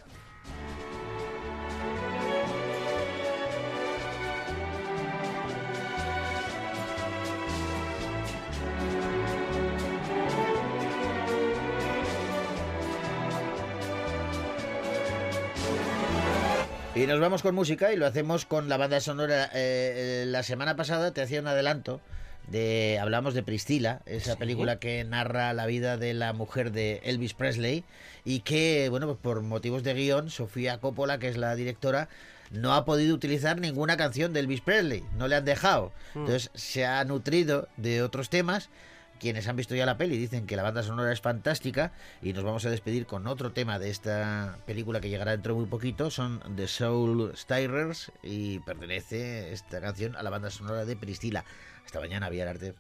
Y 16.97 17.09
nos 17.09 17.19
vamos 17.19 17.43
con 17.43 17.57
música 17.57 17.93
y 17.93 17.97
lo 17.97 18.07
hacemos 18.07 18.45
con 18.45 18.69
la 18.69 18.77
banda 18.77 19.01
sonora. 19.01 19.47
Eh, 19.47 20.23
eh, 20.23 20.25
la 20.27 20.45
semana 20.45 20.77
pasada 20.77 21.11
te 21.13 21.23
hacía 21.23 21.41
un 21.41 21.49
adelanto 21.49 22.01
de 22.49 22.99
hablamos 23.01 23.35
de 23.35 23.43
Priscila, 23.43 24.03
esa 24.07 24.37
película 24.37 24.79
que 24.79 25.03
narra 25.05 25.53
la 25.53 25.67
vida 25.67 25.97
de 25.97 26.15
la 26.15 26.33
mujer 26.33 26.73
de 26.73 27.01
Elvis 27.05 27.35
Presley 27.35 27.85
y 28.25 28.41
que, 28.41 28.89
bueno, 28.91 29.07
pues 29.07 29.19
por 29.19 29.41
motivos 29.43 29.83
de 29.83 29.95
guion, 29.95 30.31
Sofía 30.31 30.79
Coppola, 30.79 31.19
que 31.19 31.29
es 31.29 31.37
la 31.37 31.55
directora, 31.55 32.09
no 32.51 32.75
ha 32.75 32.85
podido 32.85 33.15
utilizar 33.15 33.61
ninguna 33.61 33.97
canción 33.97 34.33
de 34.33 34.41
Elvis 34.41 34.61
Presley, 34.61 35.05
no 35.17 35.29
le 35.29 35.37
han 35.37 35.45
dejado. 35.45 35.93
Mm. 36.15 36.21
Entonces 36.21 36.51
se 36.55 36.87
ha 36.87 37.05
nutrido 37.05 37.69
de 37.77 38.03
otros 38.03 38.31
temas. 38.31 38.71
Quienes 39.19 39.49
han 39.49 39.57
visto 39.57 39.75
ya 39.75 39.87
la 39.87 39.97
peli 39.97 40.17
dicen 40.17 40.47
que 40.47 40.57
la 40.57 40.63
banda 40.63 40.83
sonora 40.83 41.13
es 41.13 41.21
fantástica 41.21 41.93
y 42.21 42.33
nos 42.33 42.45
vamos 42.45 42.67
a 42.67 42.71
despedir 42.71 43.07
con 43.07 43.27
otro 43.27 43.53
tema 43.53 43.79
de 43.79 43.91
esta 43.91 44.59
película 44.67 45.01
que 45.01 45.09
llegará 45.09 45.33
dentro 45.33 45.55
de 45.55 45.61
muy 45.61 45.69
poquito. 45.69 46.11
Son 46.11 46.41
The 46.57 46.69
Soul 46.69 47.33
Stirrers 47.37 48.13
y 48.23 48.59
pertenece 48.61 49.53
esta 49.53 49.81
canción 49.81 50.17
a 50.17 50.23
la 50.23 50.31
banda 50.31 50.51
sonora 50.51 50.85
de 50.85 50.97
Priscila. 50.97 51.45
Hasta 51.85 52.01
mañana, 52.01 52.29
Villararte. 52.29 52.75